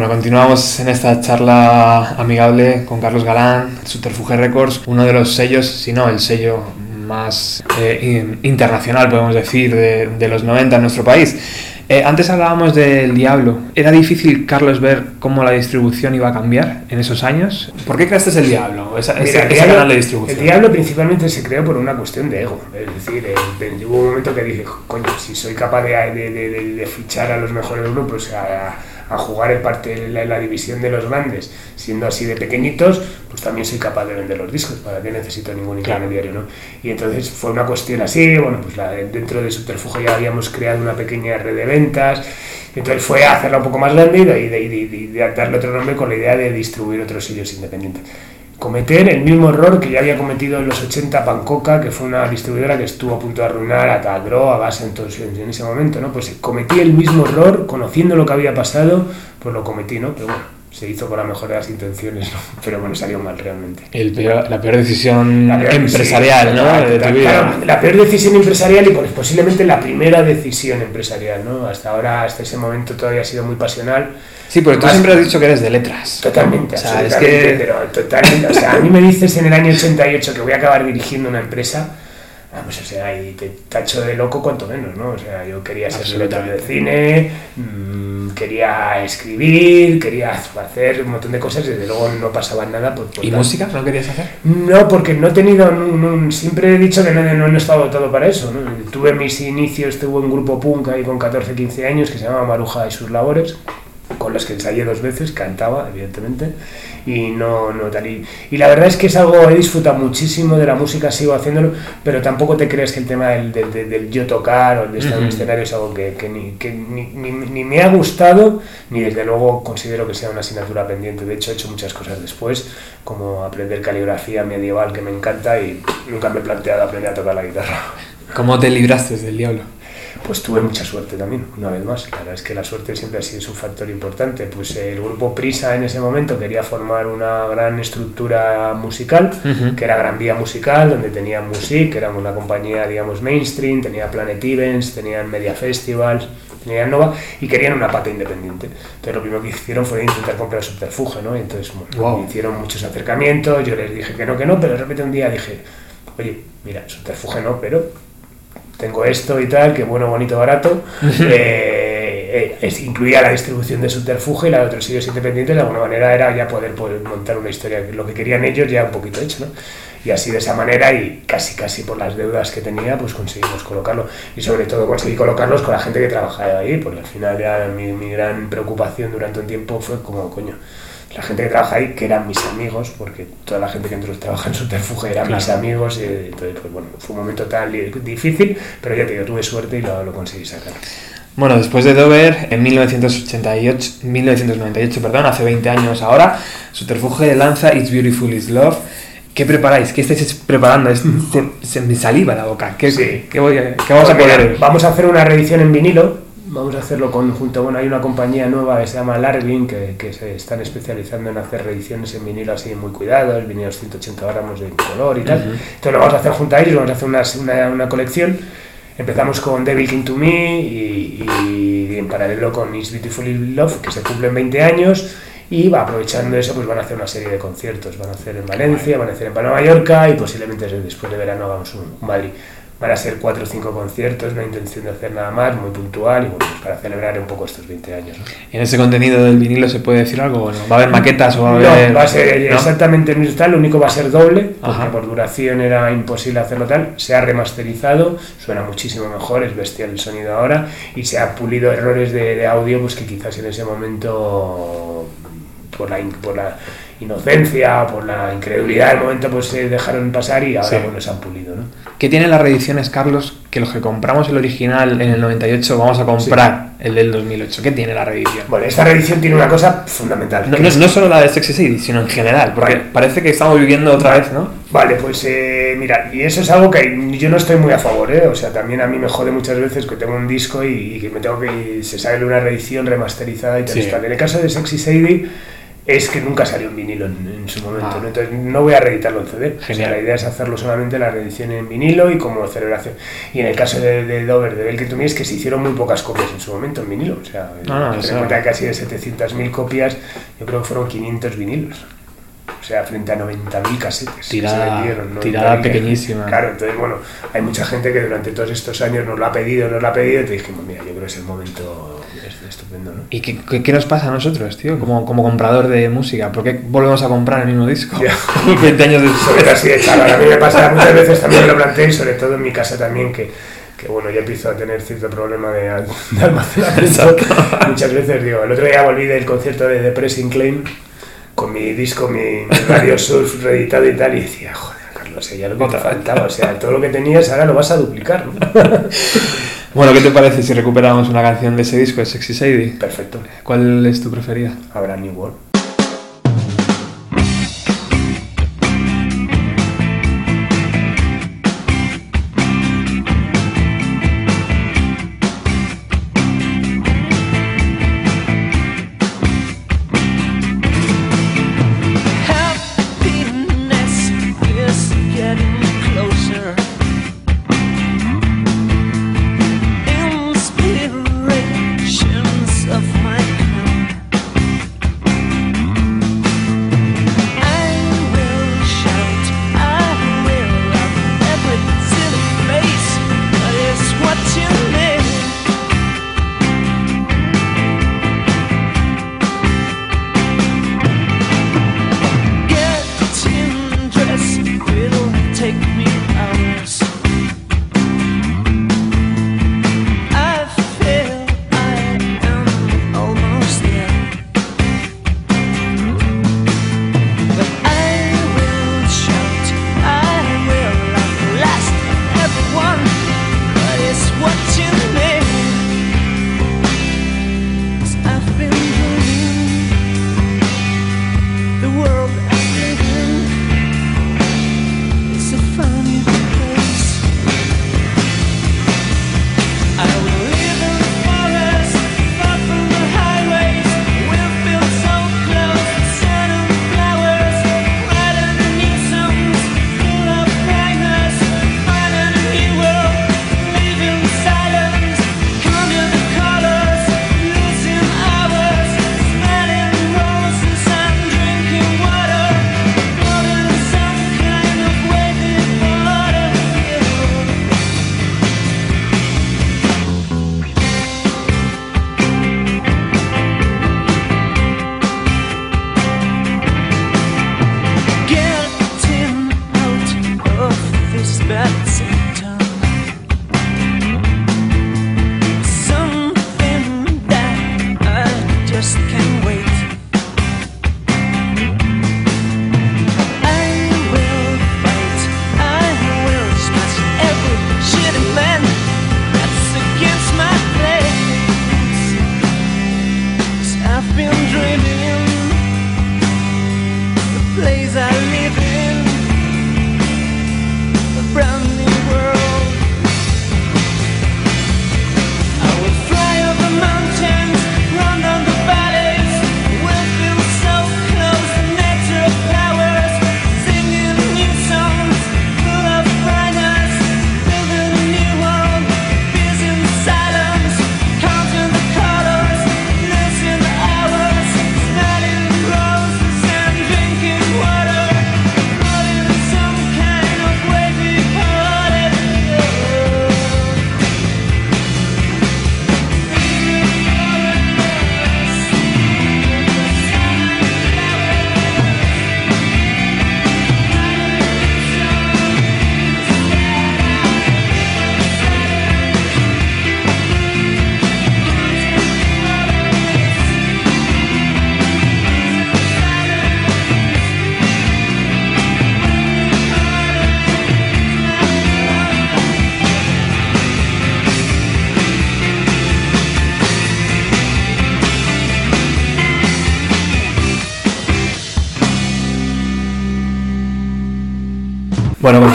[0.00, 5.66] Bueno, continuamos en esta charla amigable con Carlos Galán, Subterfuge Records, uno de los sellos,
[5.66, 6.62] si no el sello
[7.06, 11.36] más eh, in- internacional, podemos decir, de, de los 90 en nuestro país.
[11.86, 13.58] Eh, antes hablábamos del Diablo.
[13.74, 17.70] ¿Era difícil, Carlos, ver cómo la distribución iba a cambiar en esos años?
[17.86, 20.38] ¿Por qué creaste el Diablo, esa, Mira, el diablo- canal de distribución?
[20.38, 22.58] El diablo principalmente se creó por una cuestión de ego.
[22.72, 25.90] Es decir, eh, hubo un momento que dije, coño, si soy capaz de-
[26.30, 28.74] de- de fichar a los mejores grupos a, a
[29.18, 33.64] jugar en parte la, la división de los grandes, siendo así de pequeñitos, pues también
[33.64, 34.76] soy capaz de vender los discos.
[34.78, 36.32] ¿Para qué necesito ningún intermediario?
[36.32, 36.42] ¿no?
[36.82, 38.36] Y entonces fue una cuestión así.
[38.38, 42.26] Bueno, pues la- dentro de Subterfuge ya habíamos creado una pequeña red de ventas.
[42.74, 46.14] Entonces fue a hacerla un poco más grande y de darle otro nombre con la
[46.14, 48.02] idea de distribuir otros sellos independientes.
[48.60, 52.28] Cometer el mismo error que ya había cometido en los 80 Pancoca, que fue una
[52.28, 55.98] distribuidora que estuvo a punto de arruinar a Tagro, a Base entonces, en ese momento,
[56.00, 56.12] ¿no?
[56.12, 59.06] Pues cometí el mismo error, conociendo lo que había pasado,
[59.42, 60.12] pues lo cometí, ¿no?
[60.12, 62.38] Pero bueno, se hizo con la mejor de las intenciones, ¿no?
[62.64, 63.84] Pero bueno, salió mal realmente.
[63.92, 66.62] El peor- la peor decisión La peor- empresarial, sí, ¿no?
[66.62, 67.54] total, de tu vida.
[67.64, 71.66] la peor decisión empresarial y pues, posiblemente la primera decisión empresarial, ¿no?
[71.66, 74.10] Hasta ahora, hasta ese momento todavía ha sido muy pasional.
[74.50, 76.18] Sí, porque tú siempre has dicho que eres de letras.
[76.20, 78.48] Totalmente, O sea, es que- pero totalmente.
[78.48, 81.28] O sea, a mí me dices en el año 88 que voy a acabar dirigiendo
[81.28, 81.96] una empresa,
[82.52, 85.10] ah, pues o sea, y te tacho de loco cuanto menos, ¿no?
[85.10, 91.30] O sea, yo quería ser director de cine, mm, quería escribir, quería hacer un montón
[91.30, 92.92] de cosas y desde luego no pasaba nada.
[92.92, 93.38] Por, por ¿Y tal.
[93.38, 93.68] música?
[93.72, 94.30] ¿No querías hacer?
[94.42, 97.88] No, porque no he tenido, no- no- siempre he dicho que no, no, he estado
[97.88, 98.50] todo para eso.
[98.52, 98.68] ¿no?
[98.90, 102.46] Tuve mis inicios, tuve un grupo punk ahí con 14, 15 años que se llamaba
[102.48, 103.56] Maruja y sus labores,
[104.18, 106.52] con los que ensayé dos veces, cantaba, evidentemente,
[107.06, 108.06] y no, no tal.
[108.06, 111.32] Y, y la verdad es que es algo, he disfrutado muchísimo de la música, sigo
[111.34, 111.72] haciéndolo,
[112.04, 114.98] pero tampoco te crees que el tema del, del- del- del yo tocar o de
[114.98, 117.88] estar en un escenario es algo que, que ni, que ni, ni- ni me ha
[117.88, 121.24] gustado, ni desde luego considero que sea una asignatura pendiente.
[121.24, 122.68] De hecho, he hecho muchas cosas después,
[123.04, 127.34] como aprender caligrafía medieval, que me encanta, y nunca me he planteado aprender a tocar
[127.34, 127.78] la guitarra.
[128.34, 129.62] ¿Cómo te libraste del diablo?
[130.26, 132.10] Pues tuve mucha suerte también, una vez más.
[132.10, 134.44] La verdad es que la suerte siempre ha sido un factor importante.
[134.46, 139.30] Pues el grupo Prisa en ese momento quería formar una gran estructura musical,
[139.76, 144.10] que era Gran Vía Musical, donde tenían Music, que era una compañía, digamos, mainstream, tenía
[144.10, 146.28] Planet Events, tenían Media Festivals,
[146.64, 148.66] tenían Nova, y querían una pata independiente.
[148.66, 151.36] Entonces lo primero que hicieron fue intentar comprar subterfuge, ¿no?
[151.36, 152.26] Y entonces bueno, Wow.
[152.28, 155.30] hicieron muchos acercamientos, yo les dije que no, que no, pero de repente un día
[155.30, 155.60] dije,
[156.18, 157.82] oye, mira, subterfuge no, pero
[158.80, 160.82] tengo esto y tal, que bueno, bonito, barato.
[162.32, 165.80] Eh, eh, incluía la distribución de subterfuge y la de otros sitios independientes, de alguna
[165.80, 169.20] manera era ya poder, poder montar una historia, lo que querían ellos ya un poquito
[169.20, 169.52] hecho, ¿no?
[170.04, 173.64] Y así de esa manera y casi casi por las deudas que tenía, pues conseguimos
[173.64, 174.06] colocarlo.
[174.36, 177.68] Y sobre todo conseguí colocarlos con la gente que trabajaba ahí, porque al final ya
[177.74, 180.54] mi, mi gran preocupación durante un tiempo fue como, coño,
[181.14, 184.12] la gente que trabaja ahí, que eran mis amigos, porque toda la gente que entró
[184.18, 185.58] trabaja en subterfuge eran mis Claro.
[185.60, 187.72] amigos, y entonces, pues bueno, fue un momento tan
[188.04, 190.72] difícil, pero ya te digo, tuve suerte y lo, lo conseguí sacar.
[191.36, 196.38] Bueno, después de Dover, en 1988, 1998, perdón, hace 20 años ahora,
[196.72, 198.76] Subterfuge lanza It's Beautiful Is Love.
[199.34, 199.92] ¿Qué preparáis?
[199.92, 200.90] ¿Qué estáis preparando?
[200.90, 202.74] Es- se, se me saliva la boca.
[202.76, 203.26] ¿Qué, Sí.
[203.30, 204.56] qué voy a- qué vamos a Pues poner?
[204.58, 206.18] Vamos a hacer una reedición en vinilo.
[206.52, 207.62] Vamos a hacerlo conjunto.
[207.62, 211.38] Bueno, hay una compañía nueva que se llama Larvin que, que se están especializando en
[211.38, 215.42] hacer reediciones en vinilo así muy cuidados, vinilos 180 gramos de color y tal.
[215.42, 218.36] Entonces lo vamos a hacer junto a ellos, vamos a hacer una, una, una colección.
[218.98, 223.80] Empezamos con Devil King to Me y, y en paralelo con It's Beautiful in Love,
[223.80, 225.16] que se cumplen 20 años.
[225.50, 227.96] Y va, aprovechando eso, pues van a hacer una serie de conciertos.
[227.96, 231.18] Van a hacer en Valencia, van a hacer en de Mallorca y posiblemente después de
[231.18, 232.30] verano hagamos un, un Madrid.
[232.80, 235.70] Van a ser cuatro o cinco conciertos, no hay intención de hacer nada más, muy
[235.70, 238.16] puntual y bueno, pues para celebrar un poco estos 20 años.
[238.18, 238.24] ¿no?
[238.52, 240.58] ¿En ese contenido del vinilo se puede decir algo o no?
[240.66, 241.94] ¿Va a haber maquetas o va a No, haber.?
[241.94, 242.56] va a ser ¿no?
[242.56, 246.40] exactamente el mismo tal, lo único va a ser doble, porque por duración era imposible
[246.40, 246.94] hacerlo tal.
[246.96, 250.66] Se ha remasterizado, suena muchísimo mejor, es bestial el sonido ahora,
[250.96, 255.06] y se ha pulido errores de, de audio pues que quizás en ese momento,
[255.76, 256.56] por la, por la
[257.00, 260.76] inocencia, por la incredulidad del momento, pues se dejaron pasar y ahora Sí.
[260.82, 261.56] bueno, se han pulido.
[261.56, 261.62] ¿no?
[261.98, 263.38] ¿Qué tienen las reediciones, Carlos?
[263.50, 267.62] Que los que compramos el original en el 98 vamos a comprar el del 2008.
[267.62, 268.44] ¿Qué tiene la reedición?
[268.48, 270.50] Bueno, esta reedición tiene una cosa fundamental.
[270.50, 272.86] No, no- es- no solo la de Sexy City, sino en general, porque Vale.
[272.92, 274.48] parece que estamos viviendo otra vez, ¿no?
[274.70, 278.10] Vale, pues eh, mira, y eso es algo que yo no estoy muy a favor,
[278.14, 278.26] ¿eh?
[278.28, 281.10] O sea, también a mí me jode muchas veces que tengo un disco y, que
[281.10, 281.80] me tengo que.
[281.82, 283.74] se sale una reedición remasterizada y tal.
[283.74, 283.88] Sí.
[283.92, 285.26] En el caso de Sexy Sadie
[285.86, 287.98] es que nunca salió en vinilo en, en su momento, Ah.
[288.00, 288.08] ¿no?
[288.08, 289.56] Entonces no voy a reeditarlo en CD.
[289.58, 292.94] O sea, la idea es hacerlo solamente la reedición en vinilo y como celebración.
[293.34, 295.62] Y en el caso de, de Dover, de Belkin to Me, es que se hicieron
[295.62, 297.18] muy pocas copias en su momento en vinilo.
[297.20, 299.96] O sea, en eso- cuenta que casi de 700.000 copias,
[300.38, 301.84] yo creo que fueron 500 vinilos.
[302.60, 304.14] O sea, frente a 90.000 casetes.
[304.16, 305.20] que se Tirada- vendieron, ¿no?
[305.20, 306.26] tirada pequeñísima.
[306.26, 306.96] Claro, entonces, bueno,
[307.32, 309.92] hay mucha gente que durante todos estos años nos lo ha pedido, nos lo ha
[309.92, 313.02] pedido, y te dijimos, mira, yo creo que es el momento es- estupendo, ¿no?
[313.10, 314.78] ¿Y qué, qué- qué nos pasa a nosotros, tío?
[314.78, 316.30] Como, como comprador de música.
[316.32, 317.98] ¿Por qué volvemos a comprar el mismo disco?
[318.02, 318.14] Ya.
[318.62, 319.54] 20 años Sobre después.
[319.58, 320.12] así de chaval.
[320.12, 322.76] A mí me pasa muchas veces también lo planteé y sobre todo en mi casa
[322.76, 323.30] también que,
[323.76, 327.16] que bueno, ya empiezo a tener cierto problema de, de almacenamiento.
[327.68, 330.64] muchas veces digo, el otro día volví del concierto de Depressing Claim
[331.40, 335.48] con mi disco, mi, mi Radio Surf reeditado y tal y decía, joder, Carlos, ya
[335.48, 338.26] lo que te faltaba, o sea, todo lo que tenías ahora lo vas a duplicar,
[338.26, 338.34] ¿no?
[339.72, 342.74] Bueno, ¿qué te parece si recuperamos una canción de ese disco, de Sexy Sadie?
[342.78, 343.20] Perfecto.
[343.44, 344.52] ¿Cuál es tu preferida?
[344.74, 345.49] Habrá New World.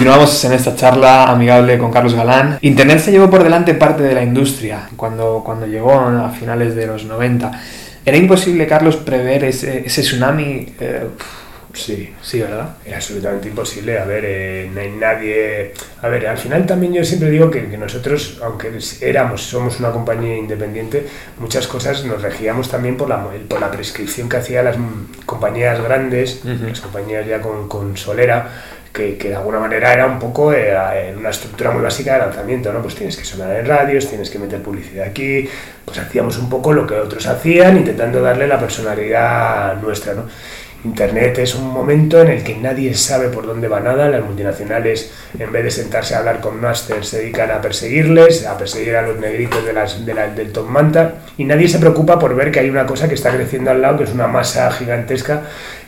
[0.06, 2.60] Continuamos en esta charla amigable con Carlos Galán.
[2.62, 6.86] Internet se llevó por delante parte de la industria cuando, cuando llegó a finales de
[6.86, 7.52] los 90.
[8.06, 10.76] ¿Era imposible, Carlos, prever ese, ese tsunami?
[10.80, 11.08] Eh,
[11.76, 12.78] Sí, sí, ¿verdad?
[12.86, 14.00] Era absolutamente imposible.
[14.00, 15.74] A ver, eh, no hay nadie.
[16.02, 19.92] A ver, al final también yo siempre digo que, que nosotros, aunque éramos, somos una
[19.92, 21.06] compañía independiente,
[21.38, 24.78] muchas cosas nos regíamos también por la, por la prescripción que hacían las
[25.26, 26.68] compañías grandes, Ujú.
[26.70, 28.50] las compañías ya con, con solera.
[28.96, 30.74] Que, de alguna manera era un poco eh,
[31.18, 32.82] una estructura muy básica de lanzamiento, ¿no?
[32.82, 35.50] Pues tienes que sonar en radios, tienes que meter publicidad aquí,
[35.84, 40.24] pues hacíamos un poco lo que otros hacían, intentando darle la personalidad nuestra, ¿no?
[40.86, 45.12] Internet es un momento en el que nadie sabe por dónde va nada, las multinacionales
[45.38, 49.02] en vez de sentarse a hablar con masters se dedican a perseguirles, a perseguir a
[49.02, 52.52] los negritos de las, de la- del top manta y nadie se preocupa por ver
[52.52, 55.42] que hay una cosa que está creciendo al lado, que es una masa gigantesca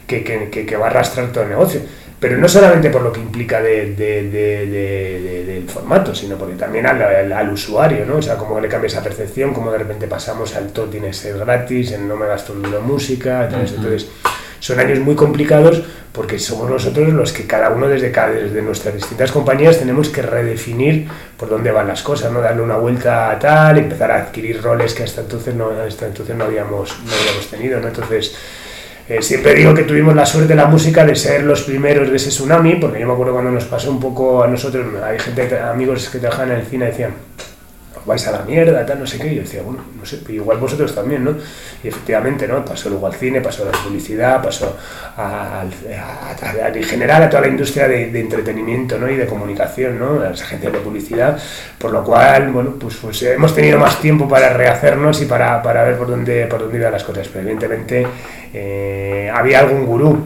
[0.08, 1.82] que- que- que va a arrastrar todo el negocio.
[2.20, 6.36] Pero no solamente por lo que implica de- de- de- de- de- del formato, sino
[6.36, 8.16] porque también al, al- al usuario, ¿no?
[8.18, 11.14] O sea, cómo le cambia esa percepción, cómo de repente pasamos al todo tiene que
[11.14, 14.08] ser gratis, en no me gasto en música, entonces
[14.60, 18.96] son años muy complicados porque somos nosotros los que cada uno desde, cada, desde nuestras
[18.96, 22.42] distintas compañías tenemos que redefinir por dónde van las cosas, ¿no?
[22.42, 26.36] darle una vuelta a tal, empezar a adquirir roles que hasta entonces no, hasta entonces
[26.36, 27.80] no, habíamos, no habíamos tenido.
[27.80, 27.90] ¿no?
[27.90, 28.36] Entonces,
[29.10, 32.18] eh, siempre digo que tuvimos la suerte de la música de ser los primeros de
[32.18, 35.60] ese tsunami, porque yo me acuerdo cuando nos pasó un poco a nosotros, hay gente,
[35.60, 37.57] amigos que trabajan en el cine, decían, "Os
[38.08, 40.58] vais a la mierda, tal, no sé qué, y yo decía, bueno, no sé, igual
[40.58, 41.32] vosotros también, ¿no?
[41.84, 42.64] Y efectivamente, ¿no?
[42.66, 44.76] Pasó luego al cine, pasó a la publicidad, pasó
[45.18, 45.64] a-
[46.74, 49.10] en general a toda la industria de, entretenimiento, ¿no?
[49.10, 50.20] Y de comunicación, ¿no?
[50.20, 51.38] Las agencias de publicidad,
[51.78, 55.84] por lo cual, bueno, pues, pues hemos tenido más tiempo para rehacernos y para, para
[55.84, 58.08] ver por dónde, por dónde iban las cosas, pero evidentemente
[58.54, 60.18] eh, había algún gurú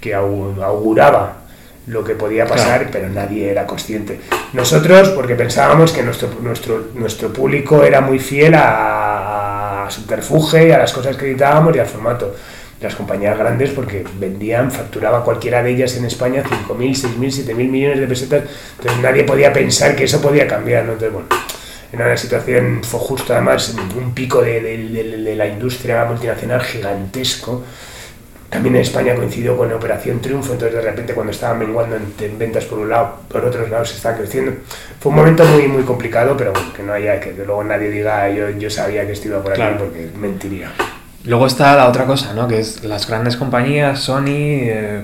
[0.00, 1.38] que au- auguraba
[1.86, 2.90] lo que podía pasar, Claro.
[2.92, 4.20] pero nadie era consciente.
[4.52, 10.78] Nosotros, porque pensábamos que nuestro, nuestro, nuestro público era muy fiel a, a Subterfuge, a
[10.78, 12.34] las cosas que editábamos y al formato.
[12.80, 18.00] Las compañías grandes, porque vendían, facturaba cualquiera de ellas en España 5.000, 6.000, 7.000 millones
[18.00, 18.42] de pesetas,
[18.78, 20.84] entonces nadie podía pensar que eso podía cambiar.
[20.84, 20.92] ¿no?
[20.92, 21.28] Entonces, bueno,
[21.92, 26.60] era una situación, fue justo además un pico de, de- de- de la industria multinacional
[26.62, 27.62] gigantesco.
[28.54, 32.38] También en España coincidió con Operación Triunfo, entonces de repente cuando estaban menguando en, en
[32.38, 34.52] ventas por un lado, por otros lados se estaba creciendo.
[35.00, 38.30] Fue un momento muy muy complicado, pero bueno, que no haya, que luego nadie diga
[38.30, 39.78] yo, yo sabía que esto iba por aquí, Claro.
[39.78, 40.70] porque mentiría.
[41.24, 42.46] Luego está la otra cosa, ¿no?
[42.46, 45.00] Que es las grandes compañías, Sony, eh,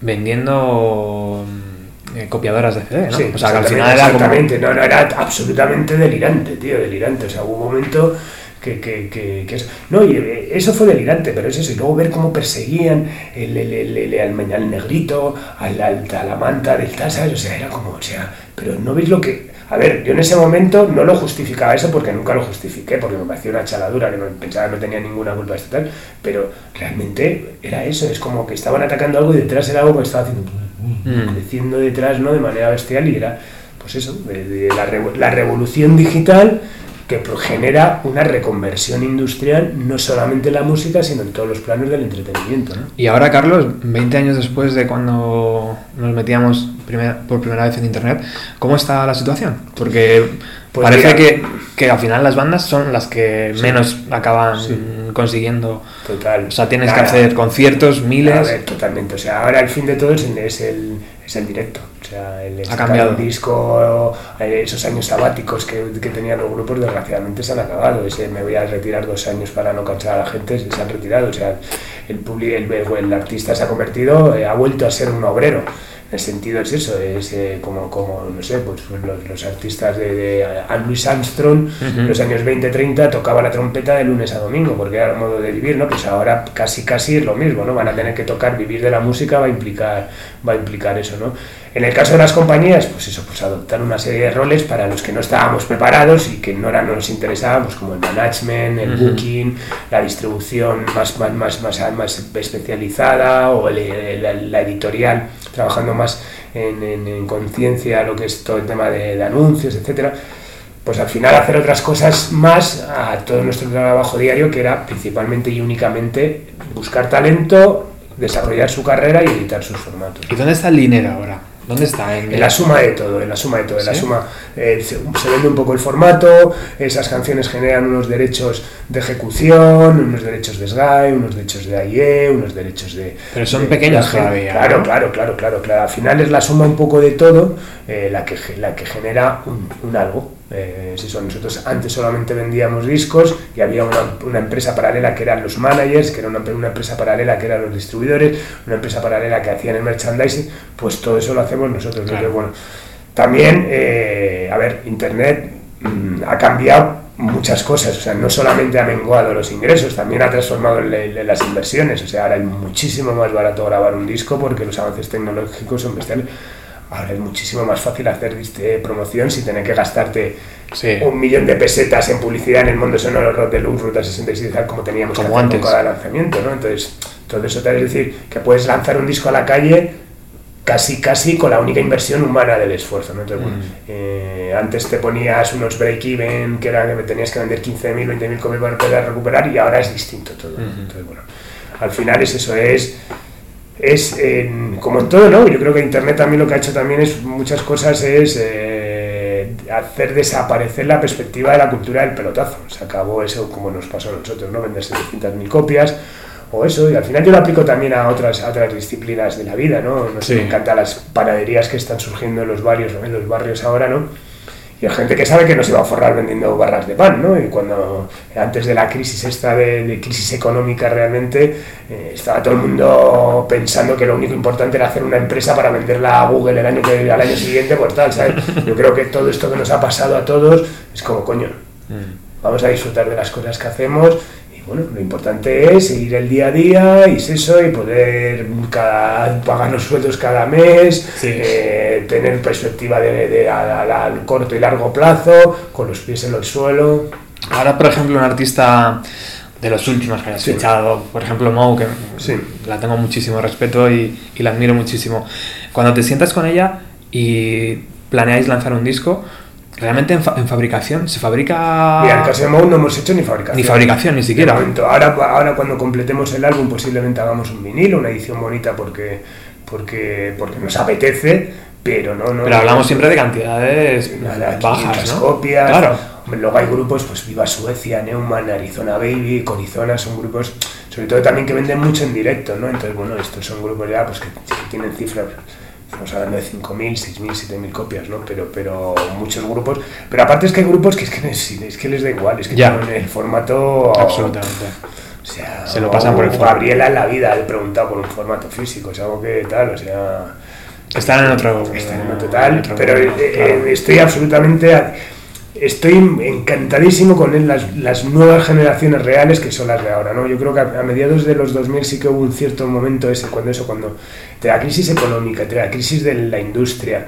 [0.00, 3.16] vendiendo mm, eh, copiadoras de CD, ¿no?
[3.16, 4.26] Sí, o sea, que al final era como...
[4.26, 7.26] No, no, era absolutamente delirante, tío, delirante.
[7.26, 8.16] O sea, hubo un momento
[8.64, 9.66] que, que, que, que eso...
[9.90, 11.72] No, y eh, eso fue delirante, pero es eso.
[11.72, 14.20] Y luego ver cómo perseguían el, el, el,
[14.52, 17.34] al, negrito, al, al- a la manta del tal, ¿sabes?
[17.34, 19.52] O sea, era como, o sea, pero no veis lo que...
[19.70, 23.16] A ver, yo en ese momento no lo justificaba eso porque nunca lo justifiqué, porque
[23.16, 25.90] me parecía una chaladura, que no, pensaba que no tenía ninguna culpa de esto tal,
[26.22, 30.04] pero realmente era eso, es como que estaban atacando algo y detrás era algo que
[30.04, 30.50] estaba haciendo
[31.04, 31.32] Mm.
[31.34, 32.32] creciendo detrás ¿no?
[32.34, 33.40] de manera bestial y era
[33.78, 36.60] pues eso, de, de la, la revolución digital
[37.06, 41.90] que genera una reconversión industrial no solamente en la música sino en todos los planos
[41.90, 42.74] del entretenimiento.
[42.74, 42.82] ¿no?
[42.96, 46.70] Y ahora, Carlos, 20 años después de cuando nos metíamos
[47.28, 48.22] por primera vez en internet,
[48.58, 49.56] ¿cómo está la situación?
[49.74, 50.38] Porque
[50.74, 51.16] Pues parece mira.
[51.16, 51.42] que,
[51.76, 54.76] que al final las bandas son las que menos acaban Sí.
[55.12, 55.82] consiguiendo.
[56.06, 56.46] Total.
[56.48, 58.48] O sea, tienes que hacer conciertos, A miles.
[58.48, 59.14] ver, totalmente.
[59.14, 61.78] O sea, ahora el fin de todo es el, es el, es el directo.
[62.02, 63.14] O sea, el sacar cambiado.
[63.14, 68.04] disco, eh, esos años sabáticos que, que tenían los grupos, desgraciadamente se han acabado.
[68.04, 70.88] Ese me voy a retirar dos años para no cansar a la gente, se han
[70.88, 71.28] retirado.
[71.28, 71.56] O sea,
[72.08, 75.62] el, el, el artista se ha convertido, eh, ha vuelto a ser un obrero.
[76.14, 80.14] El sentido es eso, es eh, como, como, no sé, pues, los, los artistas de,
[80.14, 84.76] de Anne Louis Armstrong, en los años 20-30 tocaba la trompeta de lunes a domingo,
[84.76, 85.88] porque era el modo de vivir, ¿no?
[85.88, 87.74] Pues ahora casi casi es lo mismo, ¿no?
[87.74, 90.08] Van a tener que tocar, vivir de la música va a implicar,
[90.48, 91.34] va a implicar eso, ¿no?
[91.74, 94.86] En el caso de las compañías, pues eso, pues adoptar una serie de roles para
[94.86, 97.98] los que no estábamos preparados y que no, era, no nos interesaba, pues como el
[98.00, 99.56] management, el booking,
[99.90, 106.22] la distribución más, más, más, más, más especializada o el- el- la editorial, trabajando más
[106.54, 110.12] en, en- en conciencia lo que es todo el tema de, de anuncios, etcétera
[110.84, 115.48] pues al final hacer otras cosas más a todo nuestro trabajo diario, que era principalmente
[115.48, 120.26] y únicamente buscar talento, desarrollar su carrera y editar sus formatos.
[120.30, 121.38] ¿Y dónde está el dinero ahora?
[121.66, 122.16] ¿Dónde está?
[122.18, 124.78] En, En la suma de todo, en la suma de todo, en la suma eh,
[124.84, 130.22] se, se vende un poco el formato, esas canciones generan unos derechos de ejecución, unos
[130.22, 133.16] derechos de Sky, unos derechos de AIE, unos derechos de...
[133.32, 134.82] Pero son de- pequeños de- todavía, Claro, ¿no?
[134.84, 135.82] claro, claro, claro, claro.
[135.82, 137.56] Al final es la suma un poco de todo
[137.88, 140.33] eh, la, que, la que genera un, un algo.
[140.50, 145.22] Eh, es eso, nosotros antes solamente vendíamos discos y había una, una empresa paralela que
[145.22, 149.00] eran los managers, que era una, una empresa paralela que eran los distribuidores, una empresa
[149.00, 152.04] paralela que hacían el merchandising, pues todo eso lo hacemos nosotros.
[152.04, 152.10] ¿no?
[152.12, 152.26] Claro.
[152.26, 152.52] Entonces, bueno,
[153.14, 158.84] también, eh, a ver, Internet mm, ha cambiado muchas cosas, o sea, no solamente ha
[158.84, 163.12] menguado los ingresos, también ha transformado le- le- las inversiones, o sea, ahora es muchísimo
[163.12, 166.26] más barato grabar un disco porque los avances tecnológicos son bestiales.
[166.90, 170.36] Ahora es muchísimo más fácil hacer este, promoción sin tener que gastarte
[170.72, 170.96] Sí.
[171.02, 174.52] un millón de pesetas en publicidad en el mundo sonoro Rod de Luz, Ruta 66
[174.52, 175.60] tal, como teníamos Como que hacer antes.
[175.60, 176.52] con cada lanzamiento, ¿no?
[176.52, 176.96] Entonces,
[177.28, 179.92] todo eso te es decir que puedes lanzar un disco a la calle
[180.64, 183.20] casi casi con la única inversión humana del esfuerzo, ¿no?
[183.20, 188.18] Entonces, bueno, eh, antes te ponías unos break-even que era que tenías que vender 15.000,
[188.18, 190.64] 20.000 copias para poder recuperar y ahora es distinto todo, ¿no?
[190.64, 191.20] Entonces, bueno,
[191.78, 192.96] al final es eso, es
[193.78, 195.46] es en- como en todo, ¿no?
[195.48, 199.52] Yo creo que Internet también lo que ha hecho también es muchas cosas es eh,
[199.72, 202.56] hacer desaparecer la perspectiva de la cultura del pelotazo.
[202.68, 204.62] Se acabó eso como nos pasó a nosotros, ¿no?
[204.62, 205.96] Vender 700.000 copias
[206.52, 209.44] o eso, y al final yo lo aplico también a otras, a otras disciplinas de
[209.44, 210.08] la vida, ¿no?
[210.10, 210.40] No sé, Sí.
[210.40, 214.08] me encantan las panaderías que están surgiendo en los barrios, en los barrios ahora, ¿no?
[214.80, 217.22] Y hay gente que sabe que no se va a forrar vendiendo barras de pan,
[217.22, 217.38] ¿no?
[217.38, 221.56] Y cuando antes de la crisis esta de, de crisis económica realmente,
[221.88, 225.70] eh, estaba todo el mundo pensando que lo único importante era hacer una empresa para
[225.70, 228.34] venderla a Google el año que, al año siguiente, pues tal, ¿sabes?
[228.66, 231.48] Yo creo que todo esto que nos ha pasado a todos es como, coño,
[232.42, 234.18] vamos a disfrutar de las cosas que hacemos
[234.66, 239.40] bueno, lo importante es seguir el día a día y es eso y poder cada,
[239.42, 241.28] pagar los sueldos cada mes, Sí.
[241.30, 246.24] eh, tener perspectiva de, de a, a- a corto y largo plazo, con los pies
[246.24, 247.10] en el suelo.
[247.50, 249.02] Ahora, por ejemplo, un artista
[249.60, 250.52] de los últimos que hayas Sí.
[250.54, 251.84] fichado, por ejemplo, Mo, que
[252.18, 252.34] Sí.
[252.66, 255.26] la tengo muchísimo respeto y, y la admiro muchísimo.
[255.72, 257.76] Cuando te sientas con ella y
[258.10, 259.24] planeáis lanzar un disco,
[259.76, 262.00] realmente en, fa- en fabricación se fabrica.
[262.02, 263.56] Mira, el caso de Mou no hemos hecho ni fabricación.
[263.56, 264.56] Ni fabricación, ni siquiera.
[264.88, 269.22] Ahora, ahora cuando completemos el álbum posiblemente hagamos un vinilo, una edición bonita porque,
[269.64, 271.52] porque, porque nos apetece,
[271.82, 272.32] pero no...
[272.32, 275.20] no Pero hablamos siempre de cantidades Nada, 500 bajas, ¿no?
[275.20, 275.68] copias.
[275.70, 276.14] Claro.
[276.40, 280.54] Luego hay grupos, pues Viva Suecia, Neumann, Arizona Baby, Corizona, son grupos,
[280.88, 282.66] sobre todo también que venden mucho en directo, ¿no?
[282.68, 285.26] Entonces, bueno, estos son grupos ya pues que, que tienen cifras,
[285.94, 288.18] estamos hablando de 5.000, 6.000, 7.000 copias, ¿no?
[288.26, 289.80] Pero, pero muchos grupos,
[290.10, 292.38] pero aparte es que hay grupos que es que, les- es que les da igual,
[292.40, 292.76] es que Ya.
[292.78, 293.92] tienen el formato...
[293.98, 294.64] Absolutamente.
[295.22, 296.36] O sea, Se lo pasan por el.
[296.36, 299.70] Gabriela en la vida le he preguntado por un formato físico, es algo que tal,
[299.70, 300.26] o sea...
[300.94, 301.62] Están en otro.
[301.74, 303.66] Está en otro pero mundo, eh, claro.
[303.66, 304.82] eh, estoy absolutamente.
[305.60, 305.92] Estoy
[306.22, 310.26] encantadísimo con las, las nuevas generaciones reales que son las de ahora, ¿no?
[310.26, 313.08] Yo creo que a, a mediados de los 2000 sí que hubo un cierto momento
[313.08, 313.96] ese, cuando eso, cuando
[314.42, 317.06] de la crisis económica, de la crisis de la industria,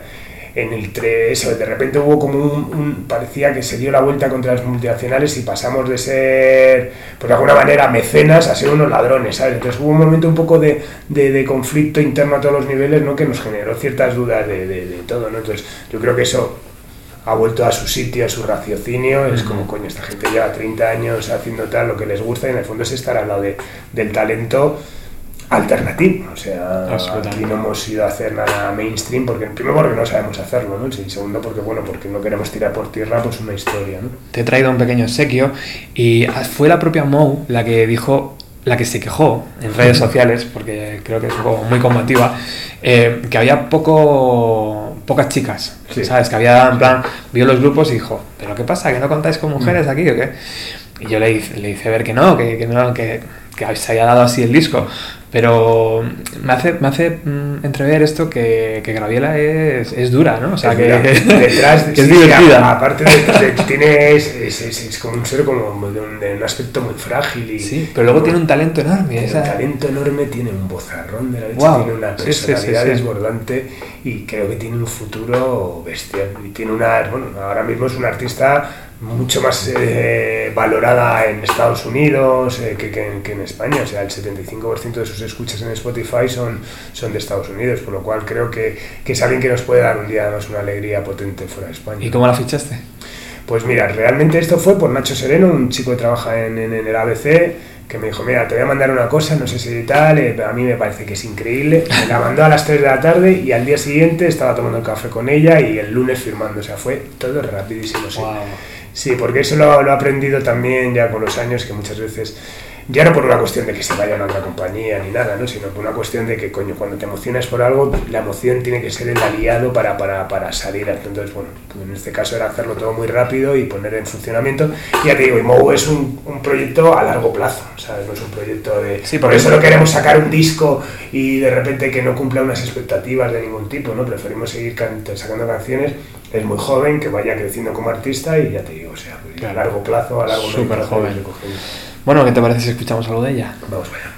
[0.54, 4.54] en el eso, de repente hubo como un, parecía que se dio la vuelta contra
[4.54, 9.36] las multinacionales y pasamos de ser, pues de alguna manera, mecenas a ser unos ladrones,
[9.36, 9.54] ¿sabes?
[9.54, 13.02] Entonces hubo un momento un poco de, de- de conflicto interno a todos los niveles,
[13.02, 13.14] ¿no?
[13.16, 15.38] Que nos generó ciertas dudas de- de todo, ¿no?
[15.38, 16.60] Entonces yo creo que eso
[17.26, 20.88] ha vuelto a su sitio, a su raciocinio, es como, coño, esta gente lleva 30
[20.88, 23.42] años haciendo tal, lo que les gusta, y en el fondo es estar al lado
[23.42, 23.56] de-
[23.92, 24.80] del talento
[25.48, 26.26] alternativo.
[26.32, 26.86] O sea,
[27.30, 30.88] aquí no hemos ido a hacer nada mainstream, porque primero porque no sabemos hacerlo, ¿no?
[30.88, 34.08] Y segundo porque, bueno, porque no queremos tirar por tierra pues una historia, ¿no?
[34.32, 35.52] Te he traído un pequeño obsequio
[35.94, 40.44] y fue la propia Mou la que dijo, la que se quejó en redes sociales,
[40.52, 42.36] porque creo que es como muy combativa,
[42.82, 44.75] eh, que había poco
[45.06, 46.04] pocas chicas, Sí.
[46.04, 46.28] ¿sabes?
[46.28, 47.02] Que había, en plan,
[47.32, 48.92] vio los grupos y dijo, ¿pero qué pasa?
[48.92, 50.32] ¿Que no contáis con mujeres aquí o qué?
[51.00, 53.20] Y yo le hice, le hice ver que no, que, que no, que,
[53.56, 54.86] que se haya dado así el disco.
[55.32, 56.02] Pero
[56.44, 60.54] me hace, me hace mm, entrever esto que, que Graviela es, es dura, ¿no?
[60.54, 60.84] O sea, Es que,
[61.34, 62.70] detrás que es sí, divertida.
[62.72, 66.80] Aparte de, de- tiene es, es, como un ser como de un, de un aspecto
[66.80, 69.08] muy frágil y Sí, pero luego tiene un talento enorme.
[69.08, 72.86] tiene esa- un talento enorme, tiene un bozarrón de la leche, tiene una personalidad sí,
[72.86, 72.88] sí.
[72.88, 73.68] desbordante
[74.04, 76.28] y creo que tiene un futuro bestial.
[76.44, 78.70] Y tiene una, bueno, ahora mismo es una artista
[79.00, 83.82] mucho más eh, valorada en Estados Unidos eh, que, que en, que en España.
[83.82, 86.60] O sea, el 75% de sus escuchas en Spotify son,
[86.92, 89.82] son de Estados Unidos, por lo cual creo que, que es alguien que nos puede
[89.82, 92.04] dar un día más una alegría potente fuera de España.
[92.06, 92.78] ¿Y cómo la fichaste?
[93.46, 96.86] Pues mira, realmente esto fue por Nacho Sereno, un chico que trabaja en, en- en
[96.86, 97.52] el ABC,
[97.88, 100.32] que me dijo, mira, te voy a mandar una cosa, no sé si tal, eh,
[100.36, 101.84] pero a mí me parece que es increíble.
[102.00, 104.82] Me la mandó a las 3 de la tarde y al día siguiente estaba tomando
[104.82, 108.10] café con ella y el lunes firmando, o sea, fue todo rapidísimo.
[108.10, 108.20] Sí.
[108.96, 112.34] Sí, porque eso lo, lo he aprendido también ya con los años, que muchas veces,
[112.88, 115.46] ya no por una cuestión de que se vayan a otra compañía ni nada, ¿no?
[115.46, 118.80] sino por una cuestión de que, coño, cuando te emocionas por algo, la emoción tiene
[118.80, 120.88] que ser el aliado para, para, para salir.
[120.88, 124.70] Entonces, bueno, pues en este caso era hacerlo todo muy rápido y poner en funcionamiento.
[125.04, 128.06] Y ya te digo, y Mou es un, un proyecto a largo plazo, ¿sabes?
[128.06, 129.04] No es un proyecto de...
[129.04, 130.82] Sí, por eso no queremos sacar un disco
[131.12, 134.06] y de repente que no cumpla unas expectativas de ningún tipo, ¿no?
[134.06, 135.92] Preferimos seguir can- sacando canciones.
[136.32, 139.42] Es muy joven, que vaya creciendo como artista y ya te digo, o sea, pues,
[139.44, 141.24] a largo plazo, a largo Súper plazo, joven.
[142.04, 143.54] Bueno, ¿qué te parece si escuchamos algo de ella?
[143.68, 144.15] Vamos para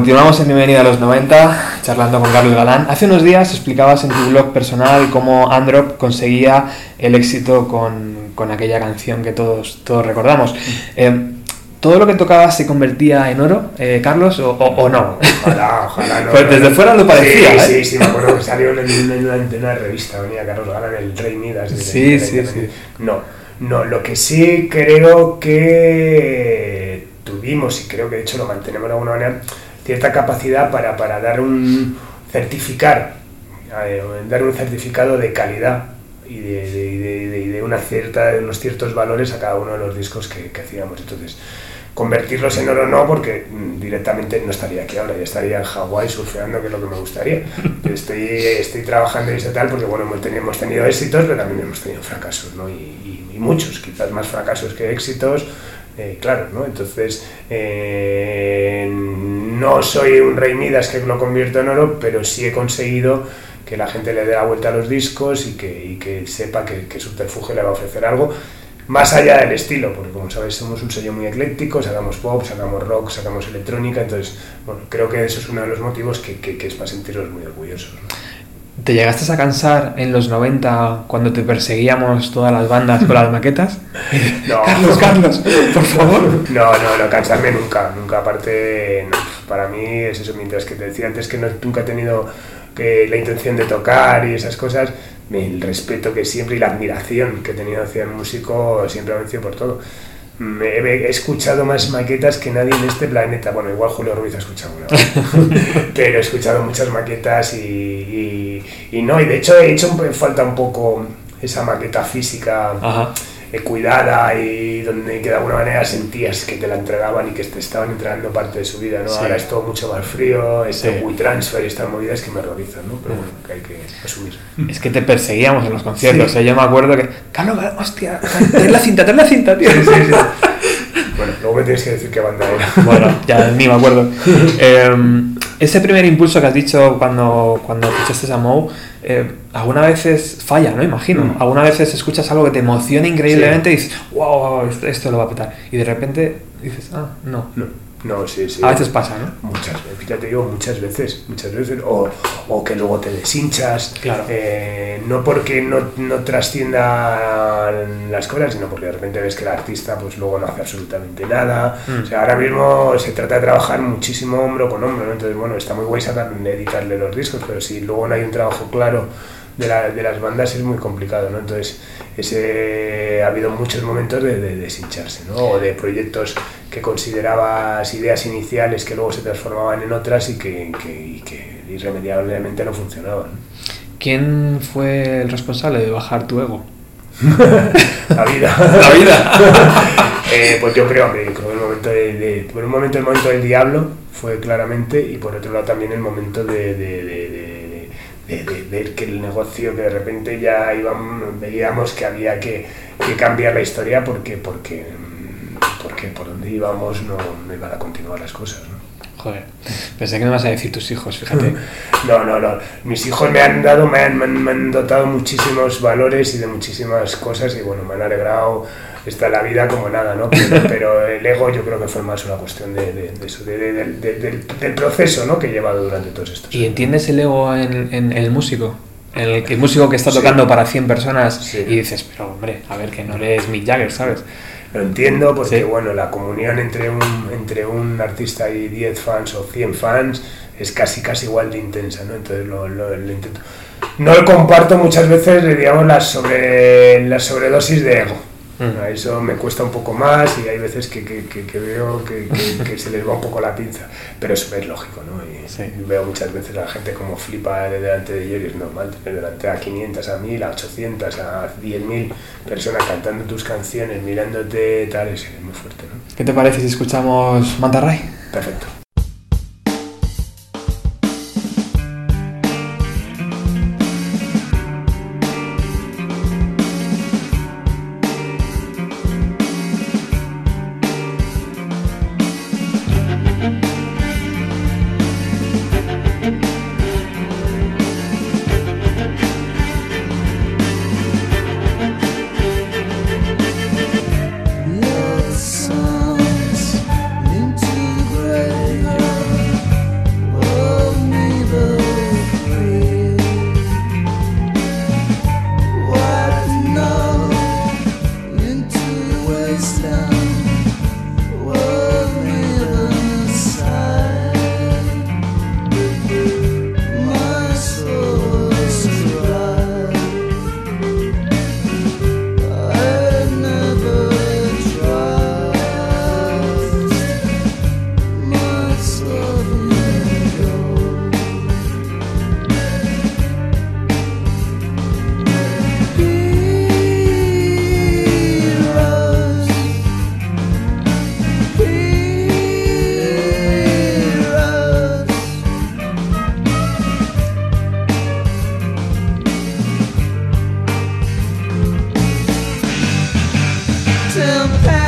[0.00, 2.86] continuamos en Bienvenida a los 90, charlando con Carlos Galán.
[2.88, 8.50] Hace unos días explicabas en tu blog personal cómo Androp conseguía el éxito con, con
[8.50, 10.54] aquella canción que todos, todos recordamos.
[10.96, 11.32] Eh,
[11.80, 15.18] ¿Todo lo que tocabas se convertía en oro, eh, Carlos, o, o- o no?
[15.44, 16.30] Ojalá, ojalá no.
[16.30, 17.84] Pues desde fuera lo parecía, Sí, ¿eh?
[17.84, 20.94] sí, sí, me acuerdo que salió en, en una, en una revista, venía Carlos Galán,
[20.98, 21.70] el Rey Midas.
[21.76, 22.70] de- Sí, de- sí, sí.
[23.00, 23.18] No,
[23.60, 28.92] no, lo que sí creo que tuvimos, y creo que de hecho lo mantenemos de
[28.94, 29.40] alguna manera,
[29.90, 31.96] cierta capacidad para, para dar un
[32.30, 33.14] certificar,
[33.86, 35.84] eh, dar un certificado de calidad
[36.28, 39.96] y de, de- de- de- una cierta, unos ciertos valores a cada uno de los
[39.96, 41.00] discos que, que hacíamos.
[41.00, 41.36] Entonces,
[41.92, 46.08] convertirlos en oro no, porque mm, directamente no estaría aquí ahora, ya estaría en Hawái
[46.08, 47.42] surfeando, que es lo que me gustaría.
[47.92, 51.62] Estoy, estoy trabajando y eso tal, porque bueno, hemos tenido, hemos tenido éxitos, pero también
[51.66, 52.68] hemos tenido fracasos, ¿no?
[52.68, 55.48] Y, y- y muchos, quizás más fracasos que éxitos.
[55.98, 56.64] Eh, claro, ¿no?
[56.64, 62.52] Entonces, eh, no soy un rey Midas que lo convierto en oro, pero sí he
[62.52, 63.24] conseguido
[63.66, 66.86] que la gente le dé la vuelta a los discos y que, que sepa que,
[66.86, 68.32] que Subterfuge le va a ofrecer algo
[68.88, 72.82] más allá del estilo, porque como sabéis somos un sello muy ecléctico, sacamos pop, sacamos
[72.88, 74.36] rock, sacamos electrónica, entonces,
[74.66, 77.30] bueno, creo que eso es uno de los motivos que, que- que es para sentirnos
[77.30, 77.94] muy orgullosos.
[78.84, 83.30] ¿Te llegaste a cansar en los 90 cuando te perseguíamos todas las bandas con las
[83.32, 83.78] maquetas?
[84.46, 84.62] No.
[84.64, 85.42] Carlos, Carlos,
[85.74, 86.22] por favor.
[86.50, 88.18] No, no, no, cansarme nunca, nunca.
[88.18, 89.18] Aparte, no,
[89.48, 92.32] para mí es eso, mientras que te decía antes que no, nunca he tenido
[92.74, 94.90] que, la intención de tocar y esas cosas,
[95.30, 99.18] el respeto que siempre y la admiración que he tenido hacia el músico siempre ha
[99.18, 99.80] vencido por todo.
[100.40, 103.50] He, escuchado más maquetas que nadie en este planeta.
[103.50, 104.86] Bueno, igual Julio Ruiz ha escuchado una,
[105.94, 110.42] pero he escuchado muchas maquetas y, y, y no, y de hecho he hecho falta
[110.42, 111.06] un poco
[111.42, 113.14] esa maqueta física Ajá.
[113.52, 117.42] Eh, cuidada y donde que de alguna manera sentías que te la entregaban y que
[117.44, 119.08] te estaban entregando parte de su vida, ¿no?
[119.08, 119.18] Sí.
[119.20, 121.04] Ahora es todo mucho más frío, este Sí.
[121.04, 122.94] WeTransfer y estas movidas que me horrorizan, ¿no?
[123.02, 124.38] Pero bueno, que hay que asumir.
[124.68, 126.32] Es que te perseguíamos en los conciertos.
[126.32, 126.38] Sí.
[126.38, 126.44] ¿eh?
[126.44, 127.08] Yo me acuerdo que.
[127.32, 128.20] Carlos, hostia,
[128.52, 129.70] trae la cinta, trae la cinta, tío.
[131.40, 132.68] Luego me tienes que decir qué banda era.
[132.84, 134.10] Bueno, ya ni me acuerdo.
[134.58, 134.90] Eh,
[135.60, 138.68] ese primer impulso que has dicho cuando, cuando escuchaste a Moe,
[139.02, 140.82] eh, algunas veces falla, ¿no?
[140.82, 141.24] Imagino.
[141.24, 141.36] Mm.
[141.38, 145.24] Algunas veces escuchas algo que te emociona increíblemente y dices, wow, esto, esto lo va
[145.24, 145.54] a petar.
[145.70, 147.48] Y de repente dices, ah, no.
[147.56, 147.66] No,
[148.04, 148.60] no, sí, sí.
[148.64, 149.32] A veces pasa, ¿no?
[149.50, 152.08] Muchas veces, ya te digo, muchas veces, muchas veces, o,
[152.48, 154.24] o que luego te deshinchas, Claro.
[154.28, 156.16] eh, no porque no, no
[156.94, 160.60] trasciendan las cosas, sino porque de repente ves que el artista pues luego no hace
[160.60, 162.02] absolutamente nada, Mm.
[162.02, 165.12] o sea, ahora mismo se trata de trabajar muchísimo hombro con hombro, ¿no?
[165.12, 168.30] entonces bueno, está muy guay sacar, editarle los discos, pero si luego no hay un
[168.30, 169.06] trabajo claro
[169.60, 171.38] de, la- de las bandas es muy complicado, ¿no?
[171.38, 171.80] Entonces,
[172.16, 175.36] ese, ha habido muchos momentos de, de deshincharse, ¿no?
[175.36, 176.34] O de proyectos
[176.70, 181.60] que considerabas ideas iniciales que luego se transformaban en otras y que, que- y que
[181.70, 183.30] irremediablemente no funcionaban.
[183.98, 186.64] ¿Quién fue el responsable de bajar tu ego?
[188.08, 188.56] La vida.
[188.80, 189.32] La vida.
[190.32, 193.02] Eh, pues yo creo, hombre, creo que el momento de, de- por un momento el
[193.04, 197.02] momento del diablo fue claramente y por otro lado también el momento de, de-
[198.38, 202.66] de- ver que el negocio que de repente ya íbamos, veíamos que había que,
[203.04, 204.86] que cambiar la historia porque porque
[205.82, 207.16] porque por donde íbamos no,
[207.46, 208.60] no iban a continuar las cosas.
[208.68, 208.78] ¿no?
[209.22, 209.44] Joder,
[209.98, 211.54] pensé que me vas a decir tus hijos, fíjate.
[212.08, 212.58] No, no, no.
[212.84, 216.38] Mis hijos me han dado, me han, me han- me han dotado muchísimos valores y
[216.38, 218.66] de muchísimas cosas y bueno, me han alegrado
[219.06, 220.28] esta la vida como nada, ¿no?
[220.30, 224.74] Pero, pero el ego yo creo que fue más una cuestión de, de- eso, del,
[224.74, 225.38] proceso, ¿no?
[225.38, 228.76] Que he llevado durante todos estos ¿Y entiendes el ego en, en el músico?
[229.14, 230.18] El, el músico que está Sí.
[230.18, 231.64] tocando para 100 personas Sí.
[231.66, 234.22] y dices, pero hombre, a ver, que no eres Mick Jagger, ¿sabes?
[234.72, 235.62] Lo entiendo porque, Sí.
[235.64, 237.00] bueno, la comunión entre un,
[237.32, 240.22] entre un artista y 10 fans o 100 fans
[240.58, 242.14] es casi, casi igual de intensa, ¿no?
[242.14, 243.40] Entonces lo, lo- lo intento.
[243.98, 248.14] No lo comparto muchas veces, digamos, la, sobre, la sobredosis de ego.
[248.60, 248.78] Mm.
[248.82, 252.04] A Eso me cuesta un poco más y hay veces que, que- que- que veo
[252.04, 252.28] que,
[252.78, 253.88] se les va un poco la pinza,
[254.20, 255.22] pero eso es lógico, ¿no?
[255.24, 255.64] Y Sí.
[255.86, 258.90] veo muchas veces a la gente como flipa de delante de ellos y es normal
[259.02, 262.12] tener delante a 500, a 1000, a 800, a 10.000
[262.46, 266.00] personas cantando tus canciones, mirándote, tal, es muy fuerte, ¿no?
[266.16, 268.00] ¿Qué te parece si escuchamos Manta Ray?
[268.32, 268.66] Perfecto.
[354.50, 354.79] compare.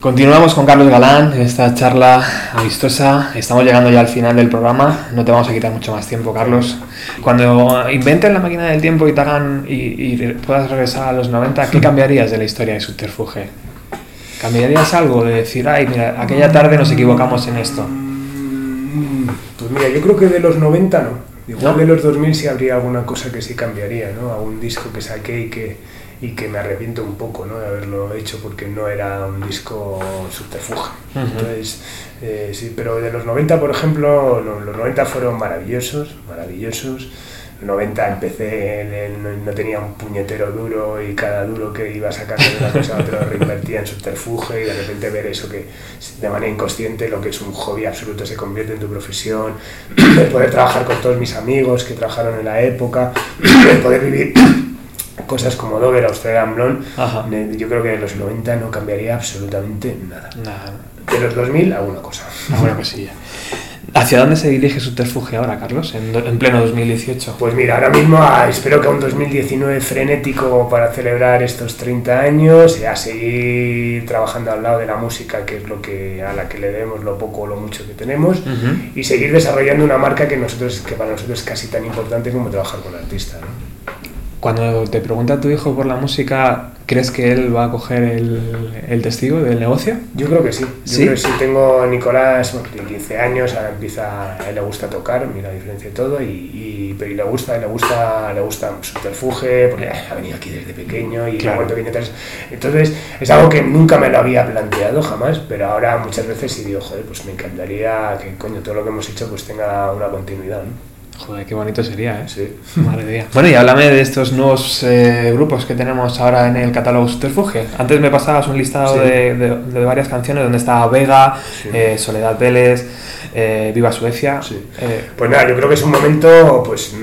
[0.00, 2.24] Continuamos con Carlos Galán en esta charla
[2.54, 3.32] amistosa.
[3.34, 5.08] Estamos llegando ya al final del programa.
[5.14, 6.78] No te vamos a quitar mucho más tiempo, Carlos.
[7.20, 11.28] Cuando inventen la máquina del tiempo y te hagan y, y puedas regresar a los
[11.28, 13.50] 90, ¿qué cambiarías de la historia de Subterfuge?
[14.40, 17.86] ¿Cambiarías algo de decir, ay, mira, aquella tarde nos equivocamos en esto?
[19.58, 21.30] Pues mira, yo creo que de los 90 no.
[21.46, 21.78] Igual ¿No?
[21.78, 24.32] de los 2000 sí habría alguna cosa que sí cambiaría, ¿no?
[24.32, 25.76] Algún disco que saqué y que,
[26.22, 27.58] y que me arrepiento un poco, ¿no?
[27.58, 29.98] De haberlo hecho porque no era un disco
[30.30, 30.90] subterfuge.
[31.14, 31.26] Ujú.
[31.26, 31.80] Entonces,
[32.20, 37.08] eh, sí, pero de los 90, por ejemplo, lo- los 90 fueron maravillosos, maravillosos.
[37.60, 42.10] Los 90 empecé, en el- no, tenía un puñetero duro y cada duro que iba
[42.10, 45.46] sacando de una cosa a otra lo reinvertía en subterfuge y de repente ver eso
[45.48, 45.66] que
[46.20, 49.54] de manera inconsciente lo que es un hobby absoluto se convierte en tu profesión,
[49.96, 53.12] el poder trabajar con todos mis amigos que trabajaron en la época,
[53.70, 54.32] el poder vivir
[55.26, 60.30] cosas como Dover, Australian Blonde, yo creo que de los 90 no cambiaría absolutamente nada.
[60.44, 60.72] Nada,
[61.10, 62.26] De los 2000 alguna cosa.
[62.52, 63.12] alguna cosilla.
[63.92, 65.94] ¿Hacia dónde se dirige Subterfuge ahora, Carlos?
[65.94, 67.36] En, en pleno 2018.
[67.38, 72.20] Pues mira, ahora mismo ah, espero que a un 2019 frenético para celebrar estos 30
[72.20, 76.32] años y a seguir trabajando al lado de la música, que es lo que a
[76.32, 78.42] la que le debemos lo poco o lo mucho que tenemos,
[78.94, 82.48] y seguir desarrollando una marca que nosotros que para nosotros es casi tan importante como
[82.48, 83.40] trabajar con artistas.
[83.40, 83.69] ¿no?
[84.40, 88.70] Cuando te pregunta tu hijo por la música, ¿crees que él va a coger el,
[88.88, 89.96] el testigo del negocio?
[90.14, 90.64] Yo creo que sí.
[90.64, 91.02] Yo ¿Sí?
[91.02, 91.28] creo que sí.
[91.38, 95.48] Tengo a Nicolás, bueno, tiene 15 años, ahora empieza, a él le gusta tocar, mira
[95.48, 99.68] la diferencia y todo, y, y, pero y le gusta, le gusta, le gusta subterfuge,
[99.68, 101.66] porque ha venido aquí desde pequeño y Claro.
[101.66, 102.10] que entonces,
[102.50, 106.64] entonces es algo que nunca me lo había planteado jamás, pero ahora muchas veces sí
[106.64, 110.08] digo, joder, pues me encantaría que coño todo lo que hemos hecho pues tenga una
[110.08, 110.89] continuidad, ¿no?
[111.26, 112.24] Joder, qué bonito sería, ¿eh?
[112.28, 112.48] Sí.
[112.76, 113.26] Madre mía.
[113.34, 117.66] Bueno, y háblame de estos nuevos eh, grupos que tenemos ahora en el catálogo Subterfuge.
[117.78, 119.00] Antes me pasabas un listado Sí.
[119.00, 121.68] de, de- de varias canciones donde estaba Vega, Sí.
[121.72, 122.86] eh, Soledad Vélez,
[123.34, 124.40] eh, Viva Suecia.
[124.42, 124.66] Sí.
[124.80, 126.94] eh, Pues nada, yo creo que es un momento, pues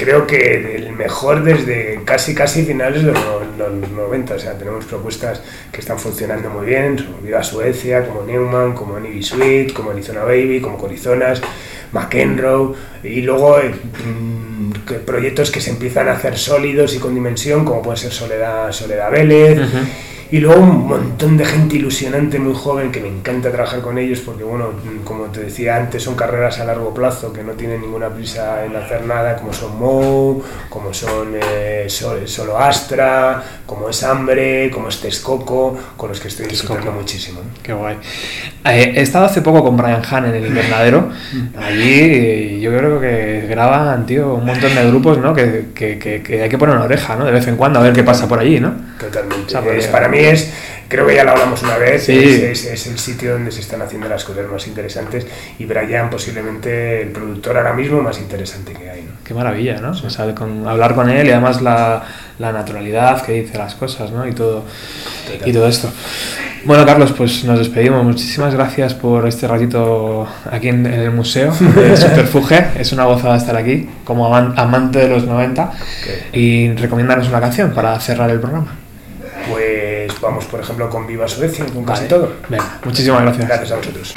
[0.00, 3.22] creo que el mejor desde casi casi finales de los,
[3.58, 4.34] los 90.
[4.34, 8.96] O sea, tenemos propuestas que están funcionando muy bien, como Viva Suecia, como Newman, como
[8.96, 11.42] Annie Sweet, como Arizona Baby, como Corizonas,
[11.92, 12.74] McEnroe,
[13.04, 13.74] y luego eh,
[14.06, 14.70] mm,
[15.04, 19.10] proyectos que se empiezan a hacer sólidos y con dimensión, como puede ser Soledad, Soledad
[19.10, 19.60] Vélez.
[20.32, 24.20] Y luego un montón de gente ilusionante, muy joven, que me encanta trabajar con ellos
[24.20, 24.66] porque, bueno,
[25.04, 28.76] como te decía antes, son carreras a largo plazo que no tienen ninguna prisa en
[28.76, 34.88] hacer nada, como son Mou, como son eh, Sol- Solo Astra, como es Hambre, como
[34.88, 37.40] es Texcoco, con los que estoy disfrutando muchísimo.
[37.42, 37.50] ¿no?
[37.62, 37.96] Qué guay.
[38.66, 41.08] Eh, he estado hace poco con Brian Han en el invernadero.
[41.60, 45.34] Allí eh, yo creo que graban, tío, un montón de grupos, ¿no?
[45.34, 47.24] Que, que- que- que hay que poner una oreja, ¿no?
[47.24, 48.72] De vez en cuando a ver qué pasa por allí, ¿no?
[48.98, 49.46] Totalmente.
[49.46, 50.50] O sea, porque- Es- para mí es,
[50.88, 52.18] creo que ya lo hablamos una vez, Sí.
[52.18, 55.26] es, es- es el sitio donde se están haciendo las cosas más interesantes
[55.58, 59.02] y Brian posiblemente el productor ahora mismo más interesante que hay.
[59.02, 59.10] ¿no?
[59.24, 59.90] Qué maravilla, ¿no?
[59.90, 62.02] O sea, con, hablar con él y además la,
[62.38, 64.26] la naturalidad que dice las cosas, ¿no?
[64.26, 64.64] Y todo,
[65.44, 65.90] y todo esto.
[66.64, 68.04] Bueno, Carlos, pues nos despedimos.
[68.04, 72.72] Muchísimas gracias por este ratito aquí en, en el museo de Superfuge.
[72.78, 75.72] Es una gozada estar aquí como aman- amante de los 90
[76.32, 78.76] y recomiendarnos una canción para cerrar el programa.
[80.20, 82.08] Vamos, por ejemplo, con Viva Suecia, con casi Vale.
[82.08, 82.32] todo.
[82.48, 83.46] Venga, muchísimas gracias.
[83.48, 84.14] Gracias a vosotros.